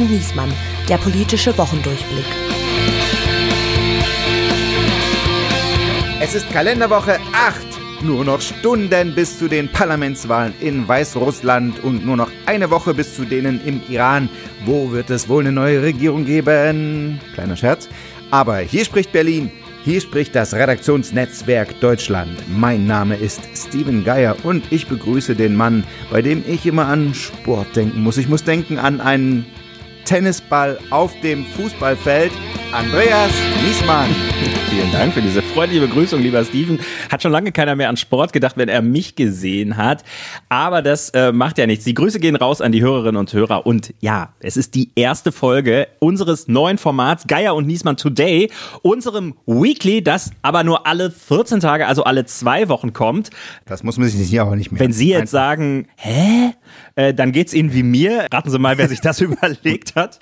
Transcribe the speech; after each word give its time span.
und 0.00 0.10
Niesmann, 0.10 0.52
der 0.88 0.96
politische 0.96 1.56
Wochendurchblick. 1.58 2.24
Es 6.20 6.34
ist 6.34 6.50
Kalenderwoche 6.52 7.18
8. 7.32 7.66
Nur 8.02 8.24
noch 8.24 8.40
Stunden 8.40 9.14
bis 9.14 9.38
zu 9.38 9.46
den 9.46 9.68
Parlamentswahlen 9.70 10.54
in 10.60 10.88
Weißrussland 10.88 11.84
und 11.84 12.06
nur 12.06 12.16
noch 12.16 12.30
eine 12.46 12.70
Woche 12.70 12.94
bis 12.94 13.14
zu 13.14 13.24
denen 13.26 13.60
im 13.66 13.82
Iran. 13.90 14.30
Wo 14.64 14.90
wird 14.90 15.10
es 15.10 15.28
wohl 15.28 15.42
eine 15.42 15.52
neue 15.52 15.82
Regierung 15.82 16.24
geben? 16.24 17.20
Kleiner 17.34 17.56
Scherz. 17.56 17.88
Aber 18.30 18.58
hier 18.58 18.86
spricht 18.86 19.12
Berlin. 19.12 19.50
Hier 19.84 20.00
spricht 20.00 20.34
das 20.34 20.54
Redaktionsnetzwerk 20.54 21.78
Deutschland. 21.80 22.36
Mein 22.48 22.86
Name 22.86 23.16
ist 23.16 23.40
Steven 23.54 24.04
Geier 24.04 24.36
und 24.44 24.70
ich 24.70 24.86
begrüße 24.86 25.34
den 25.34 25.56
Mann, 25.56 25.84
bei 26.10 26.22
dem 26.22 26.42
ich 26.46 26.66
immer 26.66 26.86
an 26.86 27.14
Sport 27.14 27.76
denken 27.76 28.02
muss. 28.02 28.18
Ich 28.18 28.28
muss 28.28 28.44
denken 28.44 28.78
an 28.78 29.00
einen 29.00 29.46
Tennisball 30.10 30.76
auf 30.90 31.12
dem 31.20 31.46
Fußballfeld. 31.46 32.32
Andreas 32.72 33.30
Niesmann. 33.64 34.08
Vielen 34.68 34.90
Dank 34.90 35.12
für 35.12 35.22
diese 35.22 35.40
freundliche 35.40 35.86
Begrüßung, 35.86 36.20
lieber 36.20 36.44
Steven. 36.44 36.80
Hat 37.12 37.22
schon 37.22 37.30
lange 37.30 37.52
keiner 37.52 37.76
mehr 37.76 37.88
an 37.88 37.96
Sport 37.96 38.32
gedacht, 38.32 38.56
wenn 38.56 38.68
er 38.68 38.82
mich 38.82 39.14
gesehen 39.14 39.76
hat. 39.76 40.02
Aber 40.48 40.82
das 40.82 41.10
äh, 41.10 41.30
macht 41.30 41.58
ja 41.58 41.66
nichts. 41.68 41.84
Die 41.84 41.94
Grüße 41.94 42.18
gehen 42.18 42.34
raus 42.34 42.60
an 42.60 42.72
die 42.72 42.82
Hörerinnen 42.82 43.18
und 43.18 43.32
Hörer. 43.32 43.66
Und 43.66 43.94
ja, 44.00 44.34
es 44.40 44.56
ist 44.56 44.74
die 44.74 44.90
erste 44.96 45.30
Folge 45.30 45.86
unseres 46.00 46.48
neuen 46.48 46.78
Formats 46.78 47.28
Geier 47.28 47.54
und 47.54 47.68
Niesmann 47.68 47.96
Today, 47.96 48.50
unserem 48.82 49.34
Weekly, 49.46 50.02
das 50.02 50.32
aber 50.42 50.64
nur 50.64 50.88
alle 50.88 51.12
14 51.12 51.60
Tage, 51.60 51.86
also 51.86 52.02
alle 52.02 52.24
zwei 52.24 52.68
Wochen 52.68 52.92
kommt. 52.92 53.30
Das 53.64 53.84
muss 53.84 53.96
man 53.96 54.08
sich 54.08 54.28
hier 54.28 54.44
auch 54.44 54.56
nicht 54.56 54.72
mehr. 54.72 54.80
Wenn 54.80 54.92
Sie 54.92 55.10
jetzt 55.10 55.30
sagen, 55.30 55.86
hä? 55.94 56.54
Äh, 56.94 57.14
dann 57.14 57.32
geht's 57.32 57.54
Ihnen 57.54 57.72
wie 57.72 57.82
mir. 57.82 58.26
Raten 58.32 58.50
Sie 58.50 58.58
mal, 58.58 58.78
wer 58.78 58.88
sich 58.88 59.00
das 59.00 59.20
überlegt 59.20 59.94
hat. 59.96 60.20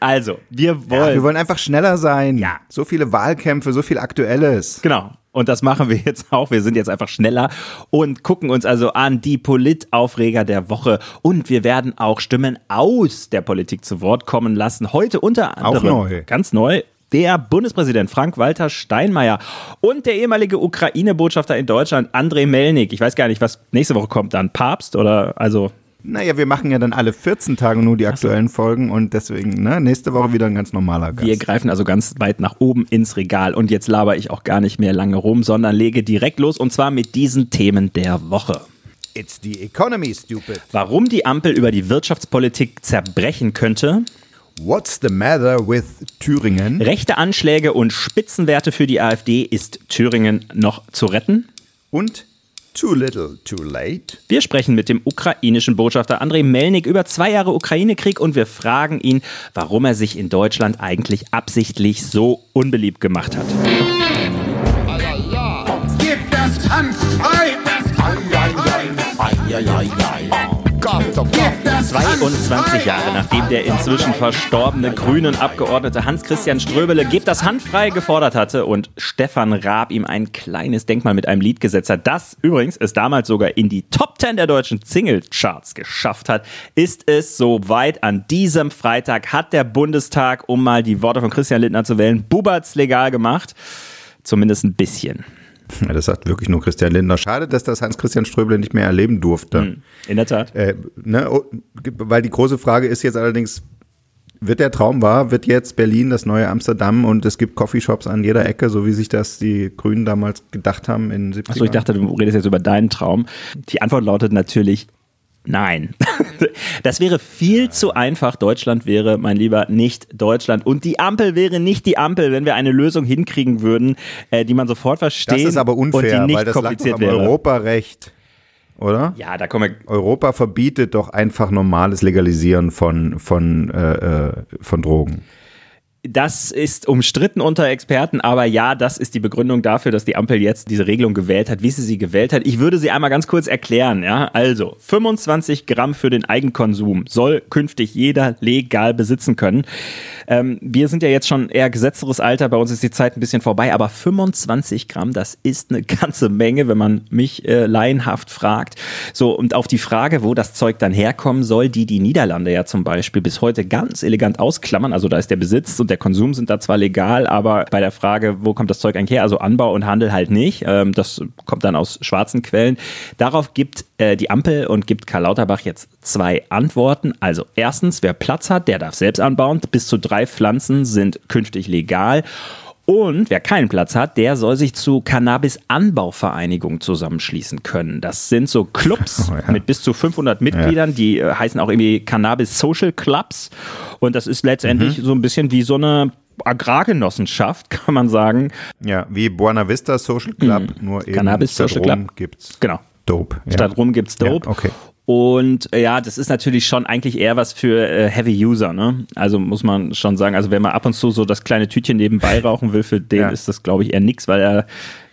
Also, 0.00 0.38
wir 0.50 0.90
wollen. 0.90 1.08
Ja, 1.08 1.14
wir 1.14 1.22
wollen 1.22 1.36
einfach 1.36 1.58
schneller 1.58 1.98
sein. 1.98 2.38
Ja. 2.38 2.60
So 2.68 2.84
viele 2.84 3.12
Wahlkämpfe, 3.12 3.72
so 3.72 3.82
viel 3.82 3.98
Aktuelles. 3.98 4.80
Genau. 4.82 5.12
Und 5.32 5.50
das 5.50 5.60
machen 5.60 5.90
wir 5.90 5.96
jetzt 5.98 6.32
auch. 6.32 6.50
Wir 6.50 6.62
sind 6.62 6.76
jetzt 6.76 6.88
einfach 6.88 7.08
schneller 7.08 7.50
und 7.90 8.22
gucken 8.22 8.48
uns 8.48 8.64
also 8.64 8.94
an 8.94 9.20
die 9.20 9.36
Politaufreger 9.36 10.44
der 10.44 10.70
Woche. 10.70 10.98
Und 11.20 11.50
wir 11.50 11.62
werden 11.62 11.92
auch 11.98 12.20
Stimmen 12.20 12.58
aus 12.68 13.28
der 13.28 13.42
Politik 13.42 13.84
zu 13.84 14.00
Wort 14.00 14.24
kommen 14.24 14.56
lassen. 14.56 14.94
Heute 14.94 15.20
unter 15.20 15.58
anderem. 15.58 15.88
Auch 15.88 16.08
neu. 16.08 16.22
Ganz 16.24 16.54
neu 16.54 16.82
der 17.12 17.38
Bundespräsident 17.38 18.10
Frank-Walter 18.10 18.70
Steinmeier 18.70 19.38
und 19.80 20.06
der 20.06 20.14
ehemalige 20.16 20.58
Ukraine-Botschafter 20.58 21.56
in 21.56 21.66
Deutschland 21.66 22.08
Andrei 22.12 22.46
Melnik. 22.46 22.92
Ich 22.92 23.00
weiß 23.00 23.14
gar 23.14 23.28
nicht, 23.28 23.40
was 23.40 23.60
nächste 23.72 23.94
Woche 23.94 24.08
kommt 24.08 24.34
dann. 24.34 24.50
Papst 24.50 24.96
oder 24.96 25.34
also 25.36 25.70
naja, 26.08 26.36
wir 26.36 26.46
machen 26.46 26.70
ja 26.70 26.78
dann 26.78 26.92
alle 26.92 27.12
14 27.12 27.56
Tage 27.56 27.82
nur 27.82 27.96
die 27.96 28.06
aktuellen 28.06 28.46
so. 28.46 28.54
Folgen 28.54 28.92
und 28.92 29.12
deswegen, 29.12 29.60
ne, 29.62 29.80
nächste 29.80 30.12
Woche 30.12 30.32
wieder 30.32 30.46
ein 30.46 30.54
ganz 30.54 30.72
normaler 30.72 31.12
Gast. 31.12 31.26
Wir 31.26 31.36
greifen 31.36 31.68
also 31.68 31.82
ganz 31.82 32.14
weit 32.18 32.38
nach 32.38 32.56
oben 32.60 32.86
ins 32.90 33.16
Regal 33.16 33.54
und 33.54 33.72
jetzt 33.72 33.88
laber 33.88 34.16
ich 34.16 34.30
auch 34.30 34.44
gar 34.44 34.60
nicht 34.60 34.78
mehr 34.78 34.92
lange 34.92 35.16
rum, 35.16 35.42
sondern 35.42 35.74
lege 35.74 36.04
direkt 36.04 36.38
los 36.38 36.58
und 36.58 36.72
zwar 36.72 36.92
mit 36.92 37.16
diesen 37.16 37.50
Themen 37.50 37.92
der 37.92 38.30
Woche. 38.30 38.60
It's 39.14 39.40
the 39.42 39.62
economy, 39.62 40.14
stupid. 40.14 40.60
Warum 40.70 41.08
die 41.08 41.26
Ampel 41.26 41.52
über 41.52 41.72
die 41.72 41.88
Wirtschaftspolitik 41.88 42.84
zerbrechen 42.84 43.52
könnte. 43.52 44.02
What's 44.60 44.98
the 45.02 45.10
matter 45.10 45.68
with 45.68 45.84
Thüringen? 46.18 46.80
Rechte 46.80 47.18
Anschläge 47.18 47.74
und 47.74 47.92
Spitzenwerte 47.92 48.72
für 48.72 48.86
die 48.86 49.00
AfD. 49.00 49.42
Ist 49.42 49.80
Thüringen 49.88 50.46
noch 50.54 50.82
zu 50.92 51.06
retten? 51.06 51.48
Und 51.90 52.24
Too 52.72 52.92
little, 52.94 53.38
too 53.44 53.62
late. 53.62 54.18
Wir 54.28 54.42
sprechen 54.42 54.74
mit 54.74 54.90
dem 54.90 55.00
ukrainischen 55.04 55.76
Botschafter 55.76 56.20
Andrei 56.20 56.42
Melnik 56.42 56.84
über 56.84 57.06
zwei 57.06 57.30
Jahre 57.30 57.54
Ukraine-Krieg 57.54 58.20
und 58.20 58.34
wir 58.34 58.44
fragen 58.44 59.00
ihn, 59.00 59.22
warum 59.54 59.86
er 59.86 59.94
sich 59.94 60.18
in 60.18 60.28
Deutschland 60.28 60.78
eigentlich 60.78 61.32
absichtlich 61.32 62.04
so 62.04 62.42
unbeliebt 62.52 63.00
gemacht 63.00 63.34
hat. 63.34 63.46
Gib 65.98 66.30
das 66.30 66.68
Hand 66.68 66.94
frei! 66.94 67.56
22 70.86 72.84
Jahre 72.84 73.12
nachdem 73.12 73.48
der 73.48 73.64
inzwischen 73.64 74.14
verstorbene 74.14 74.92
grünen 74.92 75.34
Abgeordnete 75.34 76.04
Hans-Christian 76.04 76.60
Ströbele 76.60 77.04
Gebt 77.04 77.26
das 77.26 77.42
handfrei 77.42 77.90
gefordert 77.90 78.36
hatte 78.36 78.66
und 78.66 78.90
Stefan 78.96 79.52
Raab 79.52 79.90
ihm 79.90 80.04
ein 80.04 80.30
kleines 80.30 80.86
Denkmal 80.86 81.14
mit 81.14 81.26
einem 81.26 81.40
Lied 81.40 81.60
gesetzt 81.60 81.90
hat, 81.90 82.06
das 82.06 82.36
übrigens 82.40 82.76
es 82.76 82.92
damals 82.92 83.26
sogar 83.26 83.56
in 83.56 83.68
die 83.68 83.82
Top 83.82 84.20
10 84.20 84.36
der 84.36 84.46
deutschen 84.46 84.80
Single-Charts 84.80 85.74
geschafft 85.74 86.28
hat, 86.28 86.46
ist 86.76 87.10
es 87.10 87.36
soweit. 87.36 88.04
An 88.04 88.24
diesem 88.30 88.70
Freitag 88.70 89.32
hat 89.32 89.52
der 89.52 89.64
Bundestag, 89.64 90.48
um 90.48 90.62
mal 90.62 90.84
die 90.84 91.02
Worte 91.02 91.20
von 91.20 91.30
Christian 91.30 91.62
Lindner 91.62 91.82
zu 91.82 91.98
wählen, 91.98 92.22
Buberts 92.28 92.76
legal 92.76 93.10
gemacht. 93.10 93.54
Zumindest 94.22 94.64
ein 94.64 94.74
bisschen. 94.74 95.24
Ja, 95.86 95.92
das 95.92 96.04
sagt 96.04 96.28
wirklich 96.28 96.48
nur 96.48 96.60
Christian 96.60 96.92
Lindner. 96.92 97.18
Schade, 97.18 97.48
dass 97.48 97.64
das 97.64 97.82
Hans-Christian 97.82 98.24
Ströbele 98.24 98.58
nicht 98.58 98.74
mehr 98.74 98.84
erleben 98.84 99.20
durfte. 99.20 99.60
Hm, 99.60 99.82
in 100.08 100.16
der 100.16 100.26
Tat. 100.26 100.54
Äh, 100.54 100.74
ne, 100.96 101.30
oh, 101.30 101.44
weil 101.98 102.22
die 102.22 102.30
große 102.30 102.58
Frage 102.58 102.86
ist 102.86 103.02
jetzt 103.02 103.16
allerdings, 103.16 103.62
wird 104.40 104.60
der 104.60 104.70
Traum 104.70 105.02
wahr? 105.02 105.30
Wird 105.30 105.46
jetzt 105.46 105.76
Berlin 105.76 106.10
das 106.10 106.26
neue 106.26 106.48
Amsterdam 106.48 107.04
und 107.04 107.24
es 107.24 107.38
gibt 107.38 107.54
Coffeeshops 107.54 108.06
an 108.06 108.22
jeder 108.22 108.46
Ecke, 108.46 108.68
so 108.68 108.86
wie 108.86 108.92
sich 108.92 109.08
das 109.08 109.38
die 109.38 109.72
Grünen 109.74 110.04
damals 110.04 110.44
gedacht 110.50 110.88
haben 110.88 111.10
in 111.10 111.32
70 111.32 111.50
Achso, 111.50 111.64
ich 111.64 111.70
dachte, 111.70 111.94
du 111.94 112.14
redest 112.14 112.36
jetzt 112.36 112.46
über 112.46 112.58
deinen 112.58 112.90
Traum. 112.90 113.26
Die 113.70 113.82
Antwort 113.82 114.04
lautet 114.04 114.32
natürlich 114.32 114.88
Nein. 115.46 115.94
Das 116.82 117.00
wäre 117.00 117.18
viel 117.18 117.70
zu 117.70 117.94
einfach. 117.94 118.36
Deutschland 118.36 118.84
wäre, 118.86 119.18
mein 119.18 119.36
Lieber, 119.36 119.66
nicht 119.68 120.06
Deutschland. 120.12 120.66
Und 120.66 120.84
die 120.84 120.98
Ampel 120.98 121.34
wäre 121.34 121.58
nicht 121.58 121.86
die 121.86 121.98
Ampel, 121.98 122.30
wenn 122.30 122.44
wir 122.44 122.54
eine 122.54 122.70
Lösung 122.70 123.04
hinkriegen 123.04 123.62
würden, 123.62 123.96
äh, 124.30 124.44
die 124.44 124.54
man 124.54 124.68
sofort 124.68 124.98
versteht. 124.98 125.34
Das 125.34 125.44
ist 125.44 125.56
aber 125.56 125.76
unfair, 125.76 126.00
und 126.00 126.10
die 126.10 126.26
nicht 126.26 126.36
weil 126.36 126.44
das 126.44 126.54
kompliziert 126.54 127.00
wäre. 127.00 127.16
Europarecht, 127.16 128.12
oder? 128.78 129.14
Ja, 129.16 129.36
da 129.38 129.46
kommen 129.46 129.70
wir. 129.70 129.90
Europa 129.90 130.32
verbietet 130.32 130.94
doch 130.94 131.08
einfach 131.08 131.50
normales 131.50 132.02
Legalisieren 132.02 132.70
von, 132.70 133.18
von, 133.18 133.70
äh, 133.70 133.92
äh 133.94 134.32
von 134.60 134.82
Drogen. 134.82 135.22
Das 136.08 136.50
ist 136.50 136.86
umstritten 136.88 137.40
unter 137.40 137.66
Experten, 137.66 138.20
aber 138.20 138.44
ja, 138.44 138.74
das 138.74 138.98
ist 138.98 139.14
die 139.14 139.20
Begründung 139.20 139.62
dafür, 139.62 139.92
dass 139.92 140.04
die 140.04 140.16
Ampel 140.16 140.40
jetzt 140.40 140.70
diese 140.70 140.86
Regelung 140.86 141.14
gewählt 141.14 141.50
hat, 141.50 141.62
wie 141.62 141.70
sie 141.70 141.82
sie 141.82 141.98
gewählt 141.98 142.32
hat. 142.32 142.46
Ich 142.46 142.58
würde 142.58 142.78
sie 142.78 142.90
einmal 142.90 143.10
ganz 143.10 143.26
kurz 143.26 143.46
erklären. 143.46 144.02
Ja? 144.02 144.26
Also, 144.32 144.76
25 144.78 145.66
Gramm 145.66 145.94
für 145.94 146.10
den 146.10 146.24
Eigenkonsum 146.24 147.04
soll 147.08 147.42
künftig 147.48 147.94
jeder 147.94 148.36
legal 148.40 148.94
besitzen 148.94 149.36
können. 149.36 149.64
Ähm, 150.28 150.58
wir 150.60 150.88
sind 150.88 151.02
ja 151.02 151.08
jetzt 151.08 151.28
schon 151.28 151.48
eher 151.48 151.70
gesetzteres 151.70 152.20
Alter, 152.20 152.48
bei 152.48 152.56
uns 152.56 152.70
ist 152.70 152.82
die 152.82 152.90
Zeit 152.90 153.16
ein 153.16 153.20
bisschen 153.20 153.42
vorbei, 153.42 153.72
aber 153.72 153.88
25 153.88 154.88
Gramm, 154.88 155.12
das 155.12 155.38
ist 155.42 155.70
eine 155.70 155.82
ganze 155.82 156.28
Menge, 156.28 156.68
wenn 156.68 156.78
man 156.78 157.02
mich 157.10 157.46
äh, 157.46 157.66
laienhaft 157.66 158.30
fragt. 158.30 158.76
So, 159.12 159.32
und 159.32 159.54
auf 159.54 159.66
die 159.66 159.78
Frage, 159.78 160.22
wo 160.22 160.34
das 160.34 160.54
Zeug 160.54 160.78
dann 160.78 160.92
herkommen 160.92 161.44
soll, 161.44 161.68
die 161.68 161.86
die 161.86 162.00
Niederlande 162.00 162.52
ja 162.52 162.64
zum 162.64 162.84
Beispiel 162.84 163.22
bis 163.22 163.40
heute 163.40 163.64
ganz 163.64 164.02
elegant 164.02 164.38
ausklammern, 164.38 164.92
also 164.92 165.08
da 165.08 165.18
ist 165.18 165.30
der 165.30 165.36
Besitz 165.36 165.78
und 165.80 165.90
der 165.90 165.95
Konsum 165.96 166.34
sind 166.34 166.50
da 166.50 166.60
zwar 166.60 166.76
legal, 166.76 167.26
aber 167.26 167.64
bei 167.70 167.80
der 167.80 167.90
Frage, 167.90 168.38
wo 168.40 168.54
kommt 168.54 168.70
das 168.70 168.78
Zeug 168.78 168.96
eigentlich 168.96 169.16
her, 169.16 169.22
also 169.22 169.38
Anbau 169.38 169.72
und 169.72 169.86
Handel 169.86 170.12
halt 170.12 170.30
nicht, 170.30 170.64
ähm, 170.66 170.92
das 170.92 171.20
kommt 171.44 171.64
dann 171.64 171.76
aus 171.76 171.98
schwarzen 172.02 172.42
Quellen. 172.42 172.76
Darauf 173.18 173.54
gibt 173.54 173.84
äh, 173.98 174.16
die 174.16 174.30
Ampel 174.30 174.66
und 174.66 174.86
gibt 174.86 175.06
Karl 175.06 175.22
Lauterbach 175.22 175.60
jetzt 175.60 175.88
zwei 176.00 176.44
Antworten. 176.48 177.14
Also 177.20 177.44
erstens, 177.54 178.02
wer 178.02 178.12
Platz 178.12 178.50
hat, 178.50 178.68
der 178.68 178.78
darf 178.78 178.94
selbst 178.94 179.20
anbauen, 179.20 179.60
bis 179.70 179.86
zu 179.86 179.98
drei 179.98 180.26
Pflanzen 180.26 180.84
sind 180.84 181.20
künftig 181.28 181.68
legal. 181.68 182.22
Und 182.86 183.30
wer 183.30 183.40
keinen 183.40 183.68
Platz 183.68 183.96
hat, 183.96 184.16
der 184.16 184.36
soll 184.36 184.56
sich 184.56 184.74
zu 184.74 185.00
Cannabis-Anbauvereinigungen 185.00 186.80
zusammenschließen 186.80 187.64
können. 187.64 188.00
Das 188.00 188.28
sind 188.28 188.48
so 188.48 188.64
Clubs 188.64 189.28
oh, 189.30 189.34
ja. 189.34 189.52
mit 189.52 189.66
bis 189.66 189.82
zu 189.82 189.92
500 189.92 190.40
Mitgliedern, 190.40 190.90
ja. 190.90 190.96
die 190.96 191.18
äh, 191.18 191.34
heißen 191.34 191.60
auch 191.60 191.68
irgendwie 191.68 192.04
Cannabis 192.04 192.58
Social 192.58 192.92
Clubs. 192.92 193.50
Und 193.98 194.14
das 194.14 194.28
ist 194.28 194.44
letztendlich 194.44 194.98
mhm. 194.98 195.02
so 195.02 195.12
ein 195.12 195.20
bisschen 195.20 195.50
wie 195.50 195.62
so 195.62 195.74
eine 195.74 196.12
Agrargenossenschaft, 196.44 197.70
kann 197.70 197.94
man 197.94 198.08
sagen. 198.08 198.52
Ja, 198.84 199.06
wie 199.10 199.30
Buena 199.30 199.68
Vista 199.68 199.98
Social 199.98 200.34
Club, 200.34 200.62
mhm. 200.80 200.86
nur 200.86 201.02
eben 201.02 201.16
Cannabis 201.16 201.56
Social 201.56 201.82
Club 201.82 202.14
gibt's. 202.14 202.60
Genau. 202.60 202.78
Dope. 203.04 203.40
Ja. 203.46 203.52
Statt 203.52 203.76
rum 203.76 203.92
gibt's 203.92 204.16
Dope. 204.16 204.48
Okay. 204.48 204.70
Und 205.06 205.72
äh, 205.72 205.82
ja, 205.82 206.00
das 206.00 206.18
ist 206.18 206.28
natürlich 206.28 206.66
schon 206.66 206.84
eigentlich 206.84 207.18
eher 207.18 207.36
was 207.36 207.52
für 207.52 207.88
äh, 207.88 208.10
Heavy 208.10 208.44
User, 208.44 208.72
ne? 208.72 209.06
Also 209.14 209.38
muss 209.38 209.62
man 209.62 209.94
schon 209.94 210.16
sagen, 210.16 210.34
also 210.34 210.50
wenn 210.50 210.62
man 210.62 210.72
ab 210.72 210.84
und 210.84 210.94
zu 210.94 211.12
so 211.12 211.24
das 211.24 211.44
kleine 211.44 211.68
Tütchen 211.68 211.96
nebenbei 211.96 212.40
rauchen 212.40 212.72
will, 212.72 212.82
für 212.82 213.00
den 213.00 213.20
ja. 213.20 213.28
ist 213.28 213.46
das, 213.46 213.62
glaube 213.62 213.84
ich, 213.84 213.94
eher 213.94 214.00
nix, 214.00 214.26
weil 214.26 214.40
er 214.40 214.66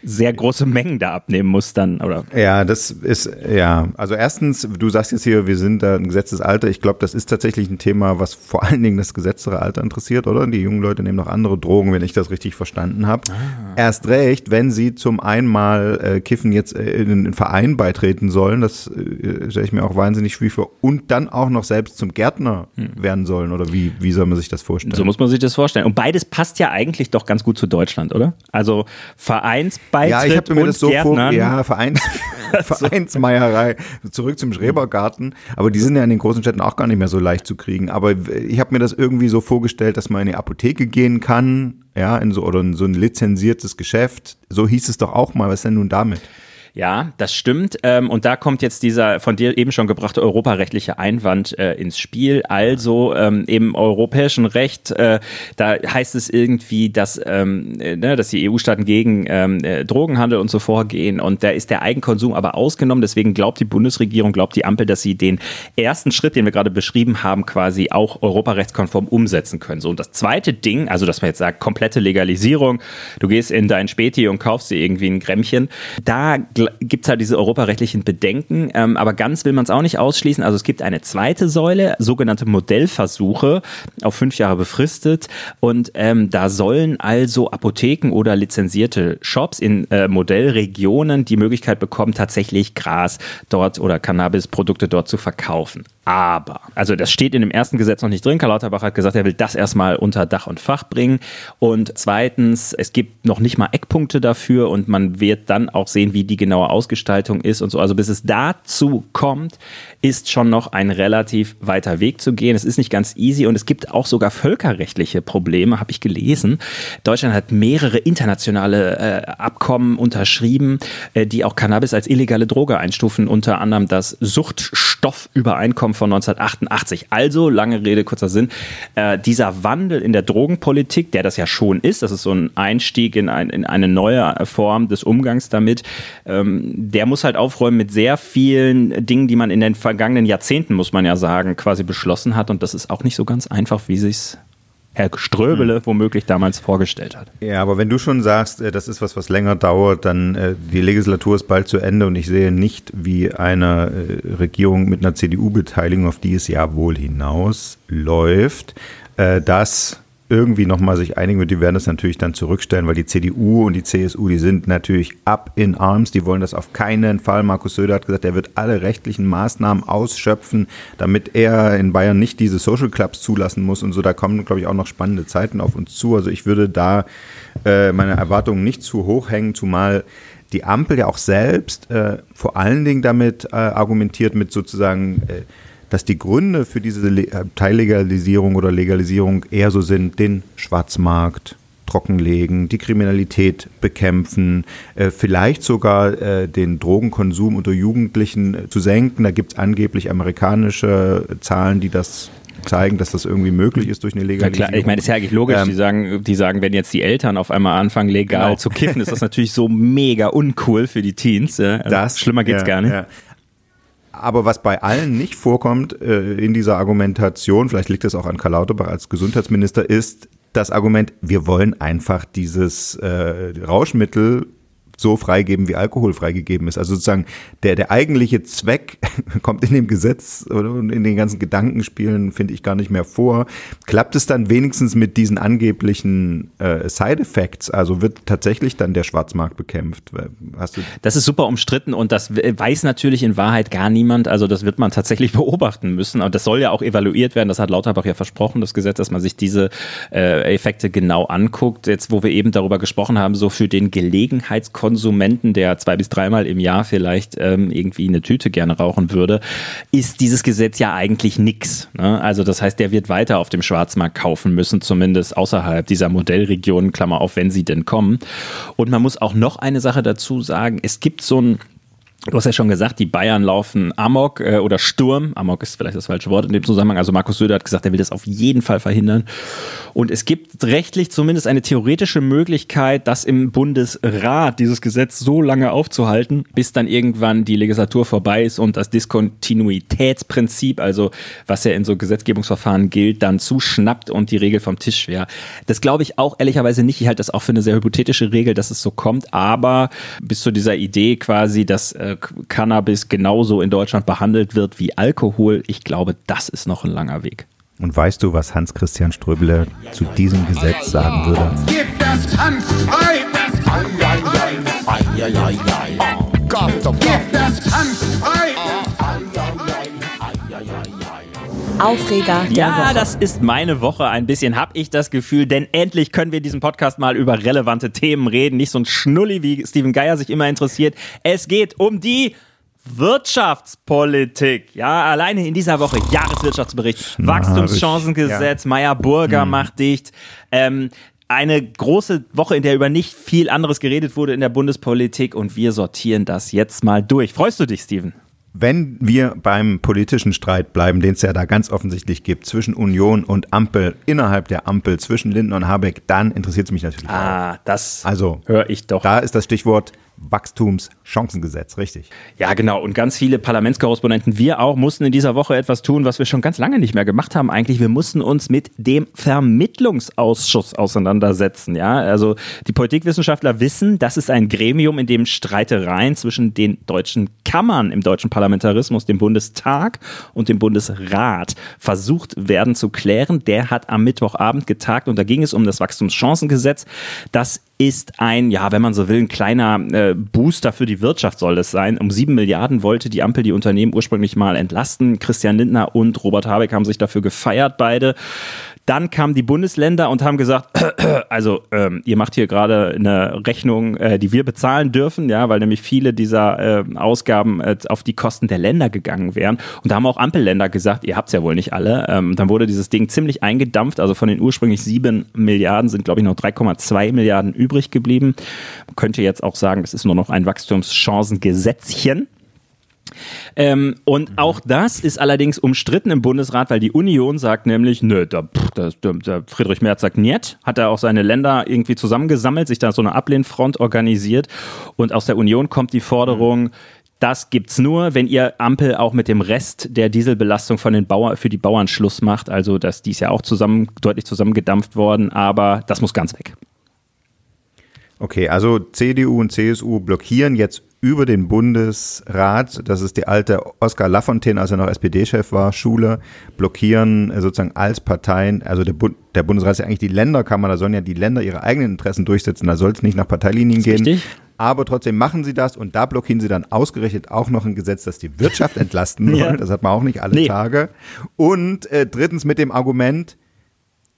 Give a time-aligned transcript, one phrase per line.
[0.04, 2.24] sehr große Mengen da abnehmen muss dann, oder?
[2.36, 6.68] Ja, das ist, ja, also erstens, du sagst jetzt hier, wir sind da ein Gesetzesalter.
[6.68, 10.28] Ich glaube, das ist tatsächlich ein Thema, was vor allen Dingen das gesetztere Alter interessiert,
[10.28, 10.46] oder?
[10.48, 13.24] Die jungen Leute nehmen noch andere Drogen, wenn ich das richtig verstanden habe.
[13.30, 13.74] Ah.
[13.76, 18.62] Erst recht, wenn sie zum einmal äh, Kiffen jetzt äh, in einen Verein beitreten sollen,
[18.62, 22.14] das äh, stelle ich mir auch wahnsinnig schwierig vor, und dann auch noch selbst zum
[22.14, 22.90] Gärtner hm.
[23.02, 24.96] werden sollen, oder wie, wie soll man sich das vorstellen?
[24.96, 25.86] So muss man sich das vorstellen.
[25.86, 28.34] Und beides passt ja eigentlich doch ganz gut zu Deutschland, oder?
[28.52, 28.86] Also
[29.94, 32.02] Vereinsbeitritt ja, ich mir das so vor, ja, Vereins,
[32.62, 33.76] Vereinsmeierei,
[34.12, 37.08] zurück zum Schrebergarten, aber die sind ja in den großen Städten auch gar nicht mehr
[37.08, 40.28] so leicht zu kriegen, aber ich habe mir das irgendwie so vorgestellt, dass man in
[40.30, 44.38] die Apotheke gehen kann, ja, in so oder in so ein lizenziertes Geschäft.
[44.50, 46.22] So hieß es doch auch mal, was ist denn nun damit?
[46.76, 47.78] Ja, das stimmt.
[47.84, 52.00] Ähm, und da kommt jetzt dieser von dir eben schon gebrachte europarechtliche Einwand äh, ins
[52.00, 52.42] Spiel.
[52.50, 55.20] Also ähm, im europäischen Recht, äh,
[55.56, 60.40] da heißt es irgendwie, dass, ähm, äh, ne, dass die EU-Staaten gegen ähm, äh, Drogenhandel
[60.40, 61.20] und so vorgehen.
[61.20, 63.04] Und da ist der Eigenkonsum aber ausgenommen.
[63.04, 65.38] Deswegen glaubt die Bundesregierung, glaubt die Ampel, dass sie den
[65.76, 69.80] ersten Schritt, den wir gerade beschrieben haben, quasi auch europarechtskonform umsetzen können.
[69.80, 72.82] So, und das zweite Ding, also dass man jetzt sagt, komplette Legalisierung,
[73.20, 75.70] du gehst in dein Späti und kaufst dir irgendwie ein Grämmchen,
[76.04, 76.40] da
[76.80, 80.44] gibt es halt diese europarechtlichen Bedenken, ähm, aber ganz will man es auch nicht ausschließen.
[80.44, 83.62] Also es gibt eine zweite Säule, sogenannte Modellversuche,
[84.02, 85.28] auf fünf Jahre befristet.
[85.60, 92.14] Und ähm, da sollen also Apotheken oder lizenzierte Shops in äh, Modellregionen die Möglichkeit bekommen,
[92.14, 93.18] tatsächlich Gras
[93.50, 95.84] dort oder Cannabisprodukte dort zu verkaufen.
[96.06, 98.38] Aber, also das steht in dem ersten Gesetz noch nicht drin.
[98.38, 101.20] Karl Lauterbach hat gesagt, er will das erstmal unter Dach und Fach bringen.
[101.60, 106.14] Und zweitens, es gibt noch nicht mal Eckpunkte dafür und man wird dann auch sehen,
[106.14, 107.80] wie die genaue Ausgestaltung ist und so.
[107.80, 109.58] Also bis es dazu kommt,
[110.04, 112.58] ist schon noch ein relativ weiter Weg zu gehen.
[112.58, 116.60] Es ist nicht ganz easy und es gibt auch sogar völkerrechtliche Probleme, habe ich gelesen.
[117.06, 120.80] Deutschland hat mehrere internationale äh, Abkommen unterschrieben,
[121.14, 127.08] äh, die auch Cannabis als illegale Droge einstufen, unter anderem das Suchtstoffübereinkommen von 1988.
[127.10, 128.50] Also, lange Rede, kurzer Sinn,
[128.96, 132.52] äh, dieser Wandel in der Drogenpolitik, der das ja schon ist, das ist so ein
[132.56, 135.84] Einstieg in, ein, in eine neue Form des Umgangs damit,
[136.26, 140.74] ähm, der muss halt aufräumen mit sehr vielen Dingen, die man in den vergangenen Jahrzehnten,
[140.74, 142.50] muss man ja sagen, quasi beschlossen hat.
[142.50, 144.40] Und das ist auch nicht so ganz einfach, wie sich's
[144.96, 145.86] Herr Ströbele hm.
[145.86, 147.28] womöglich damals vorgestellt hat.
[147.42, 150.56] Ja, aber wenn du schon sagst, äh, das ist was, was länger dauert, dann äh,
[150.72, 155.02] die Legislatur ist bald zu Ende und ich sehe nicht, wie eine äh, Regierung mit
[155.02, 158.76] einer CDU-Beteiligung, auf die es ja wohl hinausläuft,
[159.16, 160.03] das
[160.34, 163.74] irgendwie nochmal sich einigen wird, die werden das natürlich dann zurückstellen, weil die CDU und
[163.74, 167.44] die CSU, die sind natürlich up in arms, die wollen das auf keinen Fall.
[167.44, 172.40] Markus Söder hat gesagt, er wird alle rechtlichen Maßnahmen ausschöpfen, damit er in Bayern nicht
[172.40, 174.02] diese Social Clubs zulassen muss und so.
[174.02, 176.16] Da kommen, glaube ich, auch noch spannende Zeiten auf uns zu.
[176.16, 177.06] Also ich würde da
[177.64, 180.04] äh, meine Erwartungen nicht zu hoch hängen, zumal
[180.52, 185.42] die Ampel ja auch selbst äh, vor allen Dingen damit äh, argumentiert mit sozusagen äh,
[185.94, 191.56] dass die Gründe für diese äh, Teillegalisierung oder Legalisierung eher so sind, den Schwarzmarkt
[191.86, 199.24] trockenlegen, die Kriminalität bekämpfen, äh, vielleicht sogar äh, den Drogenkonsum unter Jugendlichen zu senken.
[199.24, 202.32] Da gibt es angeblich amerikanische Zahlen, die das
[202.66, 204.62] zeigen, dass das irgendwie möglich ist durch eine Legalisierung.
[204.62, 204.80] Ja, klar.
[204.80, 205.58] Ich meine, das ist ja eigentlich logisch.
[205.60, 208.56] Ähm, die sagen, die sagen, wenn jetzt die Eltern auf einmal anfangen, legal genau.
[208.56, 211.60] zu kiffen, ist das natürlich so mega uncool für die Teens.
[211.60, 212.96] Also das, schlimmer geht's ja, gar nicht.
[214.14, 218.38] Aber was bei allen nicht vorkommt äh, in dieser Argumentation, vielleicht liegt es auch an
[218.38, 224.48] Karl Lauterbach als Gesundheitsminister, ist das Argument, wir wollen einfach dieses äh, Rauschmittel
[225.04, 226.80] so freigeben, wie Alkohol freigegeben ist.
[226.80, 227.26] Also sozusagen
[227.62, 228.98] der, der eigentliche Zweck
[229.44, 233.46] kommt in dem Gesetz und in den ganzen Gedankenspielen, finde ich, gar nicht mehr vor.
[233.86, 237.70] Klappt es dann wenigstens mit diesen angeblichen äh, Side-Effects?
[237.70, 240.12] Also wird tatsächlich dann der Schwarzmarkt bekämpft?
[240.58, 244.28] Hast du das ist super umstritten und das weiß natürlich in Wahrheit gar niemand.
[244.28, 246.22] Also das wird man tatsächlich beobachten müssen.
[246.22, 247.50] Und das soll ja auch evaluiert werden.
[247.50, 249.70] Das hat Lauterbach ja versprochen, das Gesetz, dass man sich diese
[250.12, 251.88] äh, Effekte genau anguckt.
[251.88, 256.08] Jetzt, wo wir eben darüber gesprochen haben, so für den Gelegenheitskonsum Konsumenten, der zwei bis
[256.08, 259.40] dreimal im Jahr vielleicht ähm, irgendwie eine Tüte gerne rauchen würde,
[259.92, 261.90] ist dieses Gesetz ja eigentlich nichts.
[261.98, 262.22] Ne?
[262.22, 266.92] Also das heißt, der wird weiter auf dem Schwarzmarkt kaufen müssen, zumindest außerhalb dieser Modellregionen,
[266.92, 268.20] Klammer auf, wenn sie denn kommen.
[268.76, 271.60] Und man muss auch noch eine Sache dazu sagen, es gibt so ein
[272.26, 275.34] Du hast ja schon gesagt, die Bayern laufen Amok äh, oder Sturm.
[275.36, 276.98] Amok ist vielleicht das falsche Wort in dem Zusammenhang.
[276.98, 279.26] Also Markus Söder hat gesagt, er will das auf jeden Fall verhindern.
[279.94, 285.74] Und es gibt rechtlich zumindest eine theoretische Möglichkeit, das im Bundesrat dieses Gesetz so lange
[285.74, 291.12] aufzuhalten, bis dann irgendwann die Legislatur vorbei ist und das Diskontinuitätsprinzip, also
[291.46, 295.28] was ja in so Gesetzgebungsverfahren gilt, dann zuschnappt und die Regel vom Tisch wäre.
[295.66, 297.02] Das glaube ich auch ehrlicherweise nicht.
[297.02, 299.34] Ich halte das auch für eine sehr hypothetische Regel, dass es so kommt.
[299.34, 299.90] Aber
[300.22, 302.13] bis zu dieser Idee quasi, dass äh,
[302.48, 307.24] Cannabis genauso in Deutschland behandelt wird wie Alkohol, ich glaube, das ist noch ein langer
[307.24, 307.48] Weg.
[307.80, 311.52] Und weißt du, was Hans-Christian Ströbele zu diesem Gesetz sagen würde?
[311.68, 313.26] Gib das Hanf frei!
[317.00, 318.03] Gib das Hanf
[321.84, 322.94] Aufreger der ja, Woche.
[322.94, 326.44] das ist meine Woche ein bisschen, habe ich das Gefühl, denn endlich können wir in
[326.44, 328.56] diesem Podcast mal über relevante Themen reden.
[328.56, 330.96] Nicht so ein Schnulli, wie Steven Geier sich immer interessiert.
[331.24, 332.36] Es geht um die
[332.86, 334.74] Wirtschaftspolitik.
[334.76, 338.70] Ja, alleine in dieser Woche Jahreswirtschaftsbericht, Wachstumschancengesetz, ja.
[338.70, 339.50] Meyer Burger hm.
[339.50, 340.14] macht dicht.
[340.54, 340.90] Ähm,
[341.28, 345.58] eine große Woche, in der über nicht viel anderes geredet wurde in der Bundespolitik und
[345.58, 347.34] wir sortieren das jetzt mal durch.
[347.34, 348.14] Freust du dich, Steven?
[348.54, 353.24] Wenn wir beim politischen Streit bleiben, den es ja da ganz offensichtlich gibt, zwischen Union
[353.24, 357.54] und Ampel, innerhalb der Ampel, zwischen Linden und Habeck, dann interessiert es mich natürlich ah,
[357.54, 357.58] auch.
[357.66, 359.02] Das also, höre ich doch.
[359.02, 359.92] Da ist das Stichwort
[360.30, 362.10] Wachstumschancengesetz, richtig.
[362.38, 362.82] Ja, genau.
[362.82, 366.42] Und ganz viele Parlamentskorrespondenten, wir auch, mussten in dieser Woche etwas tun, was wir schon
[366.42, 367.50] ganz lange nicht mehr gemacht haben.
[367.50, 371.76] Eigentlich, wir mussten uns mit dem Vermittlungsausschuss auseinandersetzen.
[371.76, 372.36] Ja, also
[372.68, 378.02] die Politikwissenschaftler wissen, das ist ein Gremium, in dem Streitereien zwischen den deutschen Kammern im
[378.02, 380.00] deutschen Parlamentarismus, dem Bundestag
[380.34, 383.44] und dem Bundesrat versucht werden zu klären.
[383.46, 386.86] Der hat am Mittwochabend getagt und da ging es um das Wachstumschancengesetz.
[387.32, 391.40] Das ist ein, ja, wenn man so will, ein kleiner äh, Booster für die Wirtschaft
[391.40, 391.98] soll es sein.
[391.98, 395.20] Um sieben Milliarden wollte die Ampel die Unternehmen ursprünglich mal entlasten.
[395.20, 398.16] Christian Lindner und Robert Habeck haben sich dafür gefeiert, beide.
[398.86, 400.78] Dann kamen die Bundesländer und haben gesagt,
[401.30, 405.60] also ähm, ihr macht hier gerade eine Rechnung, äh, die wir bezahlen dürfen, ja, weil
[405.60, 409.58] nämlich viele dieser äh, Ausgaben äh, auf die Kosten der Länder gegangen wären.
[409.84, 412.08] Und da haben auch Ampelländer gesagt, ihr habt es ja wohl nicht alle.
[412.10, 414.02] Ähm, dann wurde dieses Ding ziemlich eingedampft.
[414.02, 418.36] Also von den ursprünglich sieben Milliarden sind, glaube ich, noch 3,2 Milliarden übrig geblieben.
[418.88, 422.28] Man könnte jetzt auch sagen, das ist nur noch ein Wachstumschancengesetzchen.
[423.56, 424.38] Ähm, und mhm.
[424.38, 428.90] auch das ist allerdings umstritten im Bundesrat, weil die Union sagt nämlich, nö, da, da,
[429.02, 433.02] da Friedrich Merz sagt niet, hat er auch seine Länder irgendwie zusammengesammelt, sich da so
[433.02, 434.48] eine Ablehnfront organisiert
[434.96, 436.72] und aus der Union kommt die Forderung, mhm.
[437.24, 441.38] Das gibt's nur, wenn ihr Ampel auch mit dem Rest der Dieselbelastung von den Bauern
[441.38, 442.50] für die Bauern Schluss macht.
[442.50, 446.54] Also, dass die ist ja auch zusammen, deutlich zusammengedampft worden, aber das muss ganz weg.
[448.20, 454.08] Okay, also CDU und CSU blockieren jetzt über den Bundesrat, das ist die alte Oskar
[454.08, 456.20] Lafontaine, als er noch SPD-Chef war, Schule,
[456.56, 460.70] blockieren äh, sozusagen als Parteien, also der, Bund, der Bundesrat ist ja eigentlich die Länderkammer,
[460.70, 463.84] da sollen ja die Länder ihre eigenen Interessen durchsetzen, da soll es nicht nach Parteilinien
[463.84, 464.06] gehen.
[464.06, 464.24] Richtig.
[464.58, 468.06] Aber trotzdem machen sie das und da blockieren sie dann ausgerechnet auch noch ein Gesetz,
[468.06, 469.40] das die Wirtschaft entlasten soll.
[469.40, 469.58] Ja.
[469.58, 470.48] Das hat man auch nicht alle nee.
[470.48, 470.88] Tage.
[471.36, 473.36] Und äh, drittens mit dem Argument,